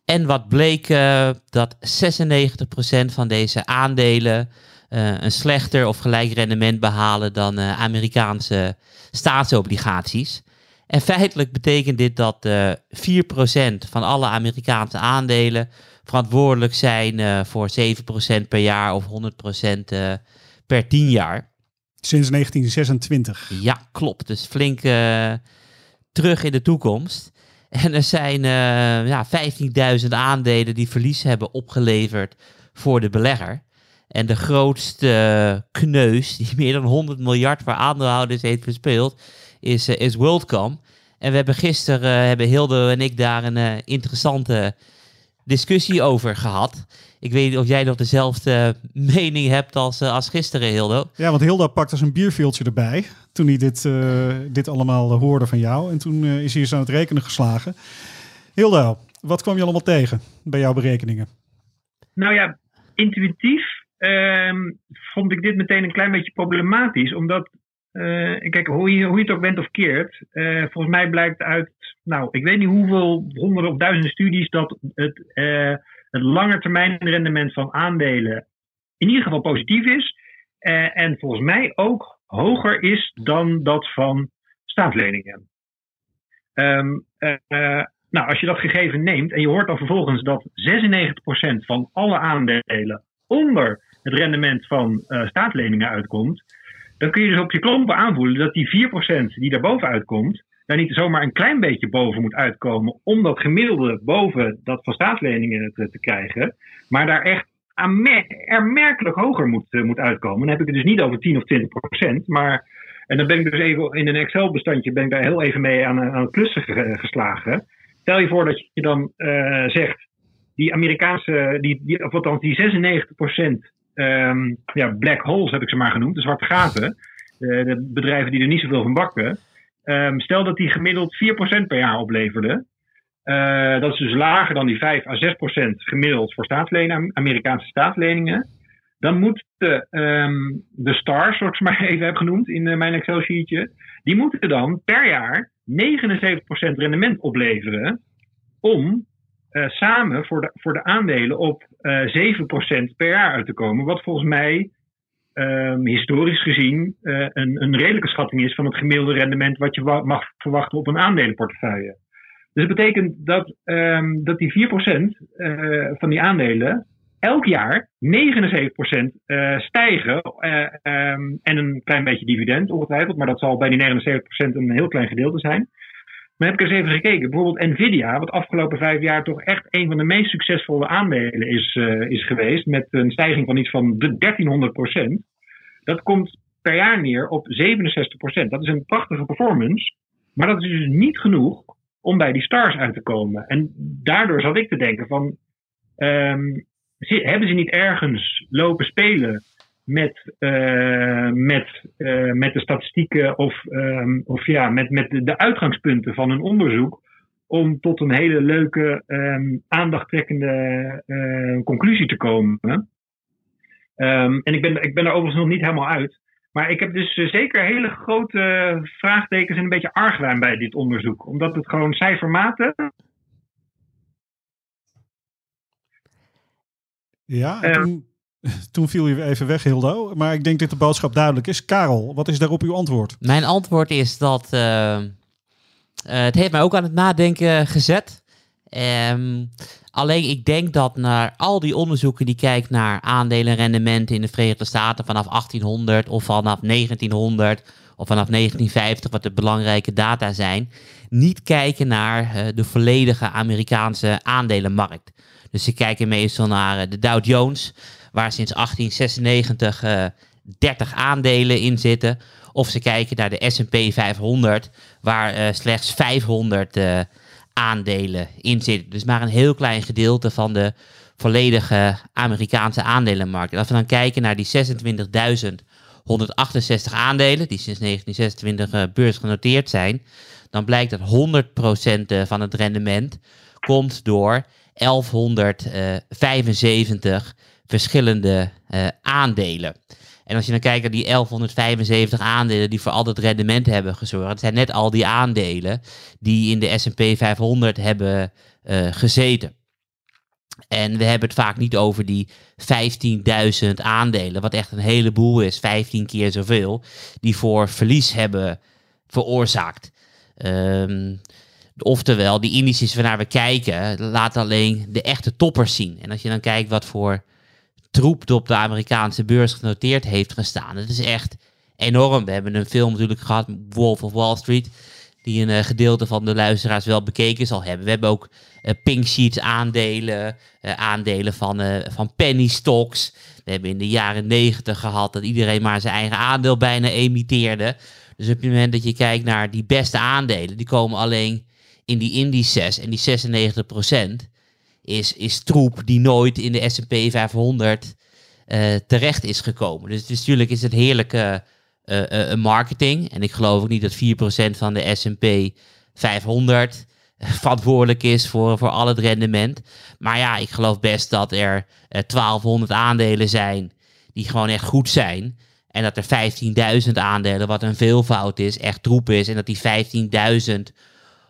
[0.06, 1.80] En wat bleek, uh, dat 96%
[3.06, 4.50] van deze aandelen
[5.20, 8.76] een slechter of gelijk rendement behalen dan Amerikaanse
[9.12, 10.42] staatsobligaties.
[10.90, 15.70] En feitelijk betekent dit dat uh, eh, 4% van alle Amerikaanse aandelen
[16.04, 20.20] verantwoordelijk zijn voor 7% per jaar of 100% uh, eh,
[20.66, 21.50] per 10 jaar.
[22.02, 23.52] Sinds 1926.
[23.62, 24.28] Ja, klopt.
[24.28, 24.80] Dus flink
[26.12, 27.32] terug in de toekomst.
[27.70, 28.42] En er zijn
[29.08, 29.28] ja,
[30.02, 32.36] 15.000 aandelen die verlies hebben opgeleverd
[32.74, 33.64] voor de belegger.
[34.08, 39.22] En de grootste kneus, die meer dan 100 miljard voor aandeelhouders heeft verspeeld,
[39.60, 40.80] is, is WorldCom.
[41.20, 44.76] En we hebben gisteren, hebben Hilde en ik daar een interessante
[45.44, 46.86] discussie over gehad.
[47.20, 48.76] Ik weet niet of jij nog dezelfde
[49.16, 51.08] mening hebt als, als gisteren, Hilde.
[51.16, 53.04] Ja, want Hilde pakte zijn bierveeltje erbij
[53.34, 53.90] toen hij dit,
[54.54, 55.92] dit allemaal hoorde van jou.
[55.92, 57.74] En toen is hij eens aan het rekenen geslagen.
[58.54, 61.28] Hilde, wat kwam je allemaal tegen bij jouw berekeningen?
[62.14, 62.58] Nou ja,
[62.96, 64.72] intuïtief Ehm,
[65.14, 67.14] vond ik dit meteen een klein beetje problematisch.
[67.14, 67.50] Omdat,
[67.94, 71.42] uh, kijk, hoe je, hoe je het ook bent of keert, uh, volgens mij blijkt
[71.42, 71.72] uit,
[72.04, 75.76] nou, ik weet niet hoeveel honderden of duizenden studies dat het, uh,
[76.12, 78.48] het langetermijnrendement van aandelen
[78.98, 80.18] in ieder geval positief is.
[80.94, 84.30] en volgens mij ook hoger is dan dat van
[84.66, 85.50] staatsleningen.
[86.54, 87.06] Um,
[88.10, 92.18] nou, als je dat gegeven neemt en je hoort dan vervolgens dat 96% van alle
[92.18, 96.44] aandelen onder het rendement van uh, staatsleningen uitkomt,
[96.98, 98.90] dan kun je dus op je klompen aanvoelen dat die
[99.24, 103.40] 4% die daarboven uitkomt, daar niet zomaar een klein beetje boven moet uitkomen om dat
[103.40, 106.56] gemiddelde boven dat van staatsleningen te, te krijgen,
[106.90, 107.46] maar daar echt
[108.48, 110.40] aanmerkelijk hoger moet, uh, moet uitkomen.
[110.40, 111.44] Dan heb ik het dus niet over 10 of
[112.14, 112.68] 20% maar
[113.06, 115.88] en dan ben ik dus even in een Excel-bestandje ben ik daar heel even mee
[115.88, 116.64] aan, aan het plussen
[117.00, 117.66] geslagen.
[118.02, 119.12] Stel je voor dat je dan
[119.68, 120.08] zegt,
[120.56, 123.40] die Amerikaanse, die, of althans die 96
[123.94, 126.98] um, ja, black holes heb ik ze maar genoemd, de zwarte gaten,
[127.38, 129.38] de bedrijven die er niet zoveel van bakken.
[129.84, 132.68] Um, stel dat die gemiddeld 4% per jaar opleverden.
[133.24, 135.18] Uh, dat is dus lager dan die 5 à 6%
[135.76, 136.48] gemiddeld voor
[137.14, 138.50] Amerikaanse staatsleningen.
[139.00, 143.72] Dan moeten um, de stars, zoals ik maar even heb genoemd in uh, mijn Excel-sheetje,
[144.04, 148.02] die moeten dan per jaar 79% rendement opleveren
[148.60, 149.06] om
[149.52, 153.54] uh, samen voor de, voor de aandelen op uh, eh, 7% per jaar uit te
[153.54, 153.86] komen.
[153.86, 154.70] Wat volgens mij
[155.34, 159.82] um, historisch gezien uh, een, een redelijke schatting is van het gemiddelde rendement wat je
[160.04, 161.98] mag verwachten op een aandelenportefeuille.
[162.54, 166.86] Dus dat betekent dat, um, dat die 4% van die aandelen
[167.20, 168.10] elk jaar 79%
[169.58, 174.72] stijgen um, en een klein beetje dividend ongetwijfeld, maar dat zal bij die 79% een
[174.72, 175.70] heel klein gedeelte zijn.
[176.40, 177.30] Maar heb ik eens even gekeken.
[177.30, 181.76] Bijvoorbeeld Nvidia, wat afgelopen vijf jaar toch echt een van de meest succesvolle aandelen is,
[181.76, 182.66] uh, is geweest.
[182.66, 185.22] Met een stijging van iets van de 1300 procent.
[185.84, 188.52] Dat komt per jaar neer op 67 procent.
[188.52, 189.94] Dat is een prachtige performance.
[190.34, 191.64] Maar dat is dus niet genoeg
[192.02, 193.48] om bij die stars uit te komen.
[193.48, 193.74] En
[194.04, 195.38] daardoor zat ik te denken van...
[195.98, 196.66] Um,
[197.00, 199.44] hebben ze niet ergens lopen spelen
[199.90, 206.14] met, uh, met, uh, met de statistieken of, um, of ja, met, met de uitgangspunten
[206.14, 207.02] van een onderzoek
[207.48, 212.60] om tot een hele leuke, um, aandachttrekkende uh, conclusie te komen.
[213.96, 216.20] Um, en ik ben, ik ben er overigens nog niet helemaal uit.
[216.52, 221.28] Maar ik heb dus zeker hele grote vraagtekens en een beetje argwijn bij dit onderzoek.
[221.28, 222.74] Omdat het gewoon cijfermatig.
[227.26, 228.09] Ja, en
[228.72, 230.14] toen viel je even weg, Hildo.
[230.16, 231.66] Maar ik denk dat de boodschap duidelijk is.
[231.66, 233.16] Karel, wat is daarop uw antwoord?
[233.20, 235.08] Mijn antwoord is dat uh, uh,
[236.04, 238.22] het heeft mij ook aan het nadenken gezet.
[239.10, 239.50] Um,
[239.92, 244.66] alleen ik denk dat naar al die onderzoeken die kijken naar aandelenrendementen in de Verenigde
[244.66, 247.62] Staten vanaf 1800 of vanaf 1900
[247.96, 250.72] of vanaf 1950, wat de belangrijke data zijn,
[251.10, 255.12] niet kijken naar uh, de volledige Amerikaanse aandelenmarkt.
[255.52, 257.74] Dus ze kijken meestal naar de Dow Jones,
[258.12, 260.06] waar sinds 1896 uh,
[260.58, 262.20] 30 aandelen in zitten.
[262.52, 264.70] Of ze kijken naar de S&P 500,
[265.02, 267.00] waar uh, slechts 500 uh,
[267.54, 268.90] aandelen in zitten.
[268.90, 270.74] Dus maar een heel klein gedeelte van de
[271.18, 273.54] volledige Amerikaanse aandelenmarkt.
[273.54, 274.52] En als we dan kijken naar die 26.168
[276.92, 280.02] aandelen, die sinds 1926 uh, beursgenoteerd zijn,
[280.50, 281.04] dan blijkt dat 100%
[282.28, 283.20] van het rendement
[283.60, 287.36] komt door 1175
[287.70, 289.76] verschillende uh, aandelen.
[290.26, 293.96] En als je dan kijkt naar die 1175 aandelen die voor al het rendement hebben
[293.96, 295.82] gezorgd, het zijn net al die aandelen
[296.20, 298.32] die in de S&P 500 hebben
[298.64, 299.54] uh, gezeten.
[300.68, 302.28] En we hebben het vaak niet over die
[303.64, 306.84] 15.000 aandelen, wat echt een heleboel is, 15 keer zoveel,
[307.20, 308.60] die voor verlies hebben
[309.08, 309.92] veroorzaakt.
[310.46, 311.22] Um,
[311.78, 316.00] oftewel, die indices waarnaar we kijken, laten alleen de echte toppers zien.
[316.02, 317.24] En als je dan kijkt wat voor
[317.92, 320.76] troep op de Amerikaanse beurs genoteerd heeft gestaan.
[320.76, 321.36] Het is echt
[321.76, 322.26] enorm.
[322.26, 324.70] We hebben een film natuurlijk gehad, Wolf of Wall Street,
[325.22, 327.84] die een uh, gedeelte van de luisteraars wel bekeken zal hebben.
[327.84, 328.30] We hebben ook
[328.64, 331.62] uh, pink sheets aandelen, uh, aandelen van,
[331.92, 333.14] van penny stocks.
[333.46, 337.76] We hebben in de jaren negentig gehad dat iedereen maar zijn eigen aandeel bijna emitteerde.
[338.18, 341.46] Dus op het moment dat je kijkt naar die beste aandelen, die komen alleen
[341.86, 344.30] in die indices en die 96 procent
[344.90, 347.96] is, is troep die nooit in de S&P 500
[348.48, 349.90] uh, terecht is gekomen.
[349.90, 351.44] Dus, dus natuurlijk is het heerlijke
[351.86, 353.12] uh, uh, marketing.
[353.12, 355.26] En ik geloof ook niet dat 4% van de S&P
[355.94, 356.86] 500
[357.42, 359.62] verantwoordelijk is voor, voor al het rendement.
[359.98, 363.72] Maar ja, ik geloof best dat er 1200 aandelen zijn
[364.14, 365.38] die gewoon echt goed zijn.
[365.72, 369.28] En dat er 15.000 aandelen, wat een veelvoud is, echt troep is.
[369.28, 369.60] En dat die
[370.48, 370.76] 15.000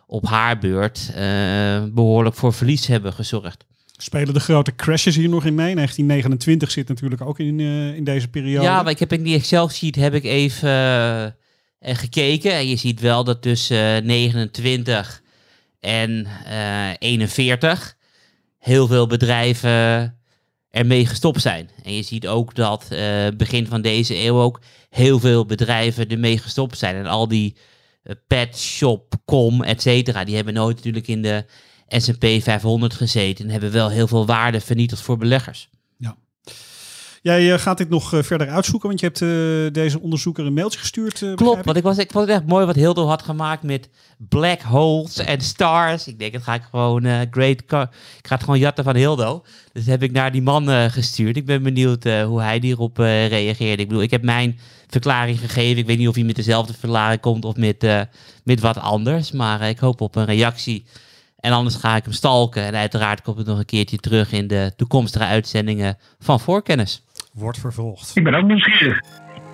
[0.09, 3.65] op haar beurt uh, behoorlijk voor verlies hebben gezorgd.
[3.97, 5.75] Spelen de grote crashes hier nog in mee?
[5.75, 8.65] 1929 zit natuurlijk ook in, uh, in deze periode.
[8.65, 12.51] Ja, maar ik heb in die Excel-sheet heb ik even uh, gekeken.
[12.51, 15.21] En je ziet wel dat tussen 29
[15.79, 16.27] en
[16.99, 17.95] 41
[18.59, 20.15] heel veel bedrijven
[20.71, 21.69] ermee gestopt zijn.
[21.83, 22.87] En je ziet ook dat
[23.37, 26.95] begin van deze eeuw ook heel veel bedrijven ermee gestopt zijn.
[26.95, 27.55] En al die
[28.27, 30.23] Pet Shop, Com, et cetera.
[30.23, 31.45] Die hebben nooit natuurlijk in de
[31.87, 35.69] S&P 500 gezeten en hebben wel heel veel waarde vernietigd voor beleggers.
[37.21, 40.53] Jij uh, gaat dit nog uh, verder uitzoeken, want je hebt uh, deze onderzoeker een
[40.53, 41.23] mailtje gestuurd.
[41.35, 44.61] Klopt, want ik, was, ik vond het echt mooi wat Hildo had gemaakt met black
[44.61, 46.07] holes en stars.
[46.07, 47.59] Ik denk, dat ga ik gewoon great.
[47.59, 47.89] Ik ga
[48.21, 49.43] het gewoon jatten van Hildo.
[49.73, 51.37] Dus heb ik naar die man gestuurd.
[51.37, 53.81] Ik ben benieuwd hoe hij hierop reageerde.
[53.81, 55.77] Ik bedoel, ik heb mijn verklaring gegeven.
[55.77, 58.07] Ik weet niet of hij met dezelfde verklaring komt of met,
[58.43, 59.31] met wat anders.
[59.31, 60.85] Maar ik hoop op een reactie.
[61.39, 62.63] En anders ga ik hem stalken.
[62.63, 67.03] En uiteraard komt het nog een keertje terug in de toekomstige uitzendingen van Voorkennis.
[67.33, 68.15] Wordt vervolgd.
[68.15, 68.99] Ik ben ook nieuwsgierig.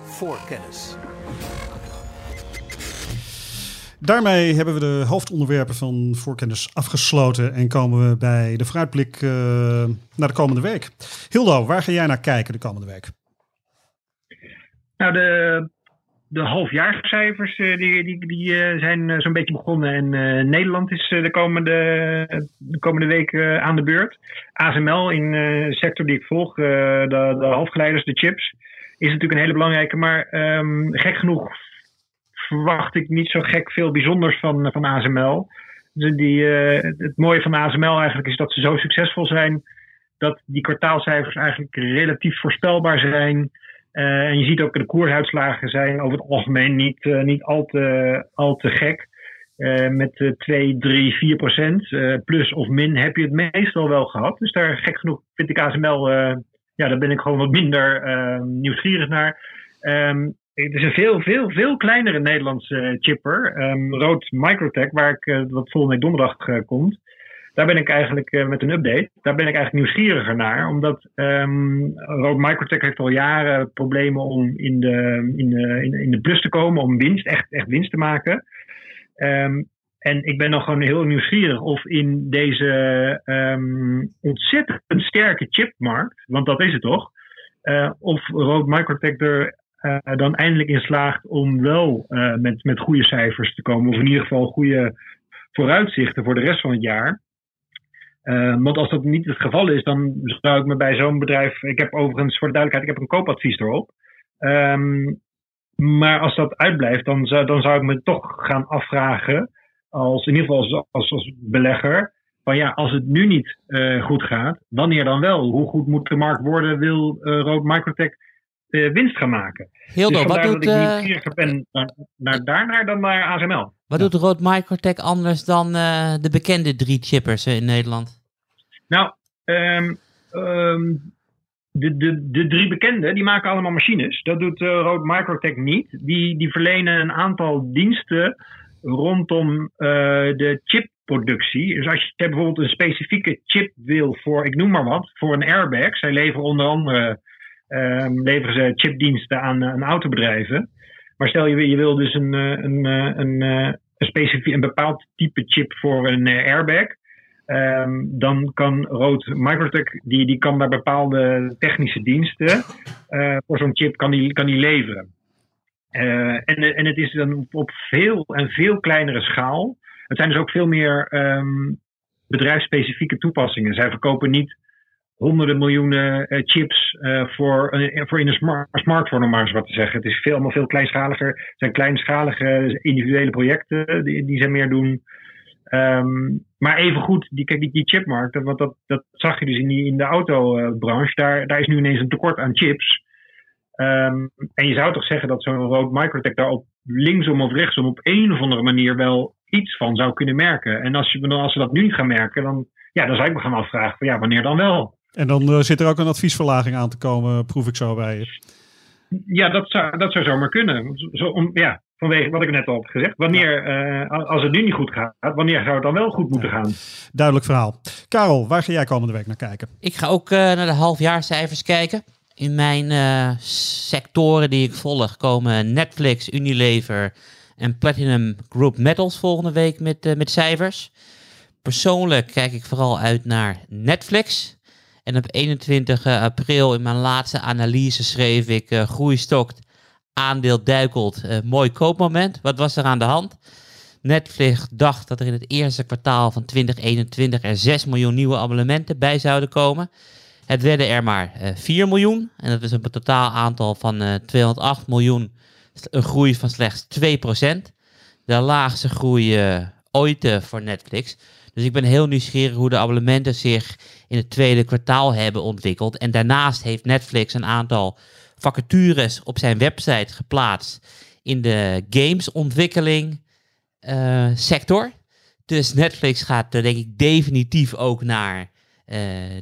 [0.04, 0.96] Voorkennis.
[3.98, 9.30] Daarmee hebben we de hoofdonderwerpen van Voorkennis afgesloten en komen we bij de vooruitblik uh,
[10.14, 10.90] naar de komende week.
[11.28, 13.10] Hildo, waar ga jij naar kijken de komende week?
[14.96, 15.70] Nou, de,
[16.28, 19.94] de halfjaarcijfers uh, die, die, die uh, zijn uh, zo'n beetje begonnen.
[19.94, 21.72] En Nederland is de, komende,
[22.58, 24.18] de komende week aan de beurt.
[24.52, 27.06] ASML in de sector die ik volg, de,
[27.38, 28.54] de halfgeleiders, de chips,
[28.98, 29.96] is natuurlijk een hele belangrijke.
[29.96, 31.50] Maar um, gek genoeg
[32.32, 35.48] verwacht ik niet zo gek veel bijzonders van, van ASML.
[35.92, 39.62] Dus die, eh, het mooie van ASML eigenlijk is dat ze zo succesvol zijn
[40.18, 43.50] dat die kwartaalcijfers eigenlijk relatief voorspelbaar zijn.
[43.96, 47.64] Eh, en je ziet ook de koersuitslagen zijn over het algemeen niet, eh, niet al,
[47.64, 49.08] te, al te gek.
[49.56, 51.88] Eh, met uh, 2, 3, 4 procent
[52.24, 54.38] plus of min heb je het meestal wel gehad.
[54.38, 56.10] Dus daar gek genoeg vind ik ASML,
[56.74, 58.02] ja, daar ben ik gewoon wat minder
[58.44, 59.38] nieuwsgierig naar.
[59.80, 65.46] Um, het is een veel, veel, veel kleinere Nederlandse chipper, um, Rood Microtech, waar ik,
[65.48, 66.98] wat volgende week donderdag komt
[67.56, 70.68] daar ben ik eigenlijk uh, met een update, daar ben ik eigenlijk nieuwsgieriger naar.
[70.68, 76.10] Omdat um, Road Microtech heeft al jaren problemen om in de, in de, in, in
[76.10, 78.44] de plus te komen, om winst, echt, echt winst te maken.
[79.16, 86.24] Um, en ik ben nog gewoon heel nieuwsgierig of in deze um, ontzettend sterke chipmarkt,
[86.26, 87.10] want dat is het toch,
[87.62, 92.06] uh, of Road Microtech er uh, dan eindelijk in slaagt om wel
[92.40, 94.94] met, met goede cijfers te komen, of in ieder geval goede
[95.52, 97.24] vooruitzichten voor de rest van het jaar.
[98.26, 101.62] Uh, want als dat niet het geval is, dan zou ik me bij zo'n bedrijf.
[101.62, 103.90] Ik heb overigens voor de duidelijkheid, ik heb een koopadvies erop.
[104.38, 105.20] Um,
[105.76, 109.50] maar als dat uitblijft, dan zou, dan zou ik me toch gaan afvragen,
[109.88, 112.12] als, in ieder geval als, als, als belegger,
[112.44, 115.50] van ja, als het nu niet uh, goed gaat, wanneer dan wel?
[115.50, 118.10] Hoe goed moet de markt worden, wil uh, Rood Microtech
[118.68, 119.68] uh, winst gaan maken?
[119.72, 120.62] Heel dus wat doet...
[120.62, 123.72] dat ik ben naar, naar daarnaar dan naar ASML.
[123.86, 124.08] Wat ja.
[124.08, 125.72] doet Rood Microtech anders dan
[126.20, 128.15] de bekende drie chippers in Nederland?
[128.88, 129.12] Nou,
[129.44, 129.98] um,
[130.32, 131.14] um,
[131.72, 134.22] de, de, de drie bekende, die maken allemaal machines.
[134.22, 135.98] Dat doet uh, Microtech niet.
[136.04, 138.36] Die, die verlenen een aantal diensten
[138.82, 139.68] rondom uh,
[140.36, 141.74] de chipproductie.
[141.74, 145.44] Dus als je bijvoorbeeld een specifieke chip wil voor, ik noem maar wat, voor een
[145.44, 145.96] airbag.
[145.96, 147.20] Zij leveren onder andere
[147.68, 150.70] um, leveren ze chipdiensten aan, aan autobedrijven.
[151.16, 155.42] Maar stel je, je wil dus een, een, een, een, een, specifiek, een bepaald type
[155.46, 156.86] chip voor een airbag.
[157.46, 162.62] Um, dan kan Rood Microtech, die, die kan daar bepaalde technische diensten
[163.10, 165.14] uh, voor zo'n chip kan die, kan die leveren.
[165.90, 169.76] Uh, en, en het is dan op veel en veel kleinere schaal.
[170.06, 171.80] Het zijn dus ook veel meer um,
[172.28, 173.74] bedrijfsspecifieke toepassingen.
[173.74, 174.56] Zij verkopen niet
[175.16, 179.72] honderden miljoenen uh, chips voor, voor in een smart, smartphone, om maar eens wat te
[179.72, 179.96] zeggen.
[179.96, 181.26] Het is veel, allemaal veel kleinschaliger.
[181.26, 185.02] Het zijn kleinschalige individuele projecten die, die zij meer doen.
[185.70, 189.58] Um, maar even goed, die, kijk, die, die chipmarkt, want dat, dat zag je dus
[189.58, 193.04] in, die, in de autobranche, daar, daar is nu ineens een tekort aan chips.
[193.80, 197.86] Um, en je zou toch zeggen dat zo'n rood Microtech daar op linksom of rechtsom
[197.86, 200.82] op een of andere manier wel iets van zou kunnen merken.
[200.82, 203.34] En als, je, als ze dat nu niet gaan merken, dan, ja, dan zou ik
[203.34, 204.98] me gaan afvragen, van, ja, wanneer dan wel?
[205.12, 208.18] En dan uh, zit er ook een adviesverlaging aan te komen, proef ik zo bij
[208.18, 208.26] je.
[209.26, 210.92] Ja, dat zou, dat zou zomaar kunnen.
[211.12, 213.14] Zo, om, ja, vanwege wat ik net al heb gezegd.
[213.16, 213.68] Wanneer,
[214.10, 216.72] uh, als het nu niet goed gaat, wanneer zou het dan wel goed moeten gaan?
[217.12, 217.80] Duidelijk verhaal.
[218.08, 219.68] Karel, waar ga jij komende week naar kijken?
[219.80, 222.04] Ik ga ook uh, naar de halfjaarcijfers kijken.
[222.34, 223.30] In mijn uh,
[223.88, 227.12] sectoren die ik volg komen Netflix, Unilever
[227.56, 230.92] en Platinum Group Metals volgende week met, met cijfers.
[231.62, 234.56] Persoonlijk kijk ik vooral uit naar Netflix.
[235.02, 239.65] En op 21 april in mijn laatste analyse schreef ik groeistokt
[240.18, 241.22] aandeel duikelt.
[241.24, 242.38] Uh, mooi koopmoment.
[242.42, 243.36] Wat was er aan de hand?
[244.00, 248.98] Netflix dacht dat er in het eerste kwartaal van 2021 er 6 miljoen nieuwe abonnementen
[248.98, 249.90] bij zouden komen.
[250.44, 252.30] Het werden er maar uh, 4 miljoen.
[252.36, 255.32] En dat is een totaal aantal van uh, 208 miljoen.
[255.90, 257.02] Een groei van slechts 2%.
[258.24, 259.40] De laagste groei
[259.90, 261.16] ooit voor Netflix.
[261.54, 265.98] Dus ik ben heel nieuwsgierig hoe de abonnementen zich in het tweede kwartaal hebben ontwikkeld.
[265.98, 267.98] En daarnaast heeft Netflix een aantal
[268.38, 270.86] vacatures op zijn website geplaatst
[271.22, 273.22] in de gamesontwikkeling
[273.80, 274.92] uh, sector.
[275.44, 278.48] Dus Netflix gaat uh, denk ik definitief ook naar uh,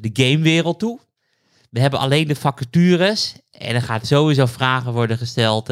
[0.00, 1.00] de gamewereld toe.
[1.70, 5.70] We hebben alleen de vacatures en er gaat sowieso vragen worden gesteld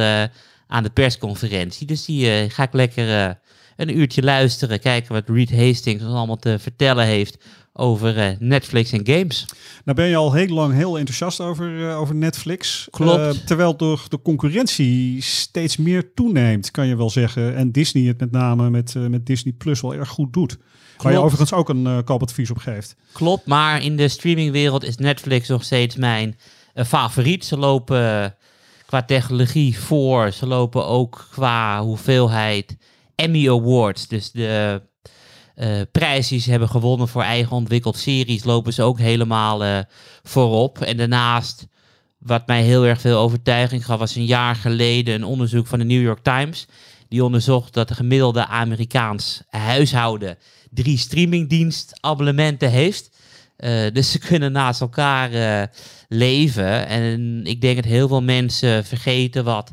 [0.67, 1.87] aan de persconferentie.
[1.87, 3.39] Dus die ga ik lekker
[3.77, 8.93] een uurtje luisteren, kijken wat Reed Hastings ons allemaal te vertellen heeft over uh, Netflix
[8.93, 9.47] en games.
[9.85, 12.89] Nou ben je al heel lang heel enthousiast over, uh, over Netflix.
[12.91, 13.37] Klopt.
[13.37, 17.57] Uh, terwijl door de concurrentie steeds meer toeneemt, kan je wel zeggen.
[17.57, 20.57] En Disney het met name met, met Disney Plus wel erg goed doet.
[20.57, 21.03] Klopt.
[21.03, 22.97] Waar je overigens ook een koopadvies op geeft.
[23.13, 26.37] Klopt, maar in de streamingwereld is Netflix nog steeds mijn
[26.75, 27.45] favoriet.
[27.45, 28.37] Ze lopen
[28.87, 30.31] qua technologie voor.
[30.31, 32.77] Ze lopen ook qua hoeveelheid
[33.15, 34.09] Emmy Awards.
[34.09, 34.83] Dus de
[35.57, 39.79] uh, prijs die ze hebben gewonnen voor eigen ontwikkeld series, lopen ze ook helemaal uh,
[40.23, 40.81] voorop.
[40.81, 41.67] En daarnaast,
[42.19, 45.85] wat mij heel erg veel overtuiging gaf, was een jaar geleden een onderzoek van de
[45.85, 46.67] New York Times.
[47.09, 50.39] Die onderzocht dat de gemiddelde Amerikaans huishouden
[50.71, 53.11] drie streamingdienstabonnementen heeft.
[53.59, 55.71] Uh, dus ze kunnen naast elkaar
[56.09, 56.87] leven.
[56.87, 59.73] En ik denk dat heel veel mensen vergeten wat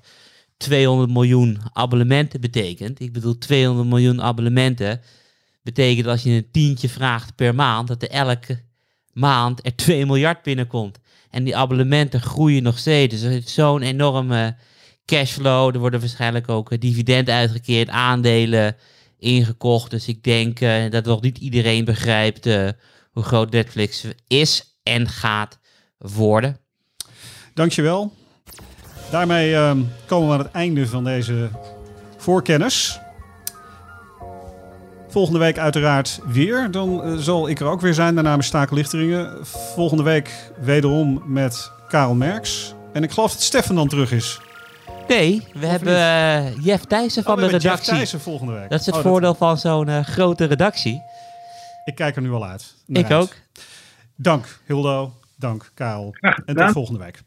[0.60, 3.00] 200 miljoen abonnementen betekent.
[3.00, 5.02] Ik bedoel, 200 miljoen abonnementen
[5.62, 8.64] betekent als je een tientje vraagt per maand, dat er elke
[9.14, 11.00] maand er 2 miljard binnenkomt.
[11.30, 13.14] En die abonnementen groeien nog steeds.
[13.14, 14.56] Dus er is zo'n enorme
[15.06, 15.74] cashflow.
[15.74, 18.76] Er worden waarschijnlijk ook dividenden uitgekeerd, aandelen
[19.20, 19.92] ingekocht.
[19.92, 22.46] Dus ik denk uh, dat nog niet iedereen begrijpt
[23.12, 25.60] hoe groot Netflix is en gaat
[25.98, 26.58] worden.
[27.54, 28.14] Dankjewel.
[29.12, 29.72] Daarmee uh,
[30.06, 31.50] komen we aan het einde van deze
[32.18, 33.00] voorkennis.
[35.10, 36.72] Volgende week uiteraard weer.
[36.72, 38.16] Dan uh, zal ik er ook weer zijn.
[38.16, 39.46] Daarna met Stakel Lichteringen.
[39.46, 42.74] Volgende week wederom met Karel Merks.
[42.94, 44.40] En ik geloof dat Stefan dan terug is.
[45.08, 47.70] Nee, we of hebben uh, Jeff Thijssen van oh, de redactie.
[47.70, 48.70] Jeff Thijssen volgende week.
[48.70, 49.38] Dat is het oh, voordeel dat...
[49.38, 51.02] van zo'n uh, grote redactie.
[51.86, 52.76] Ik kijk er nu al uit.
[52.88, 53.14] Ik uit.
[53.14, 53.36] ook.
[54.16, 55.14] Dank Hildo.
[55.36, 56.16] Dank Karel.
[56.46, 57.22] en tot volgende week.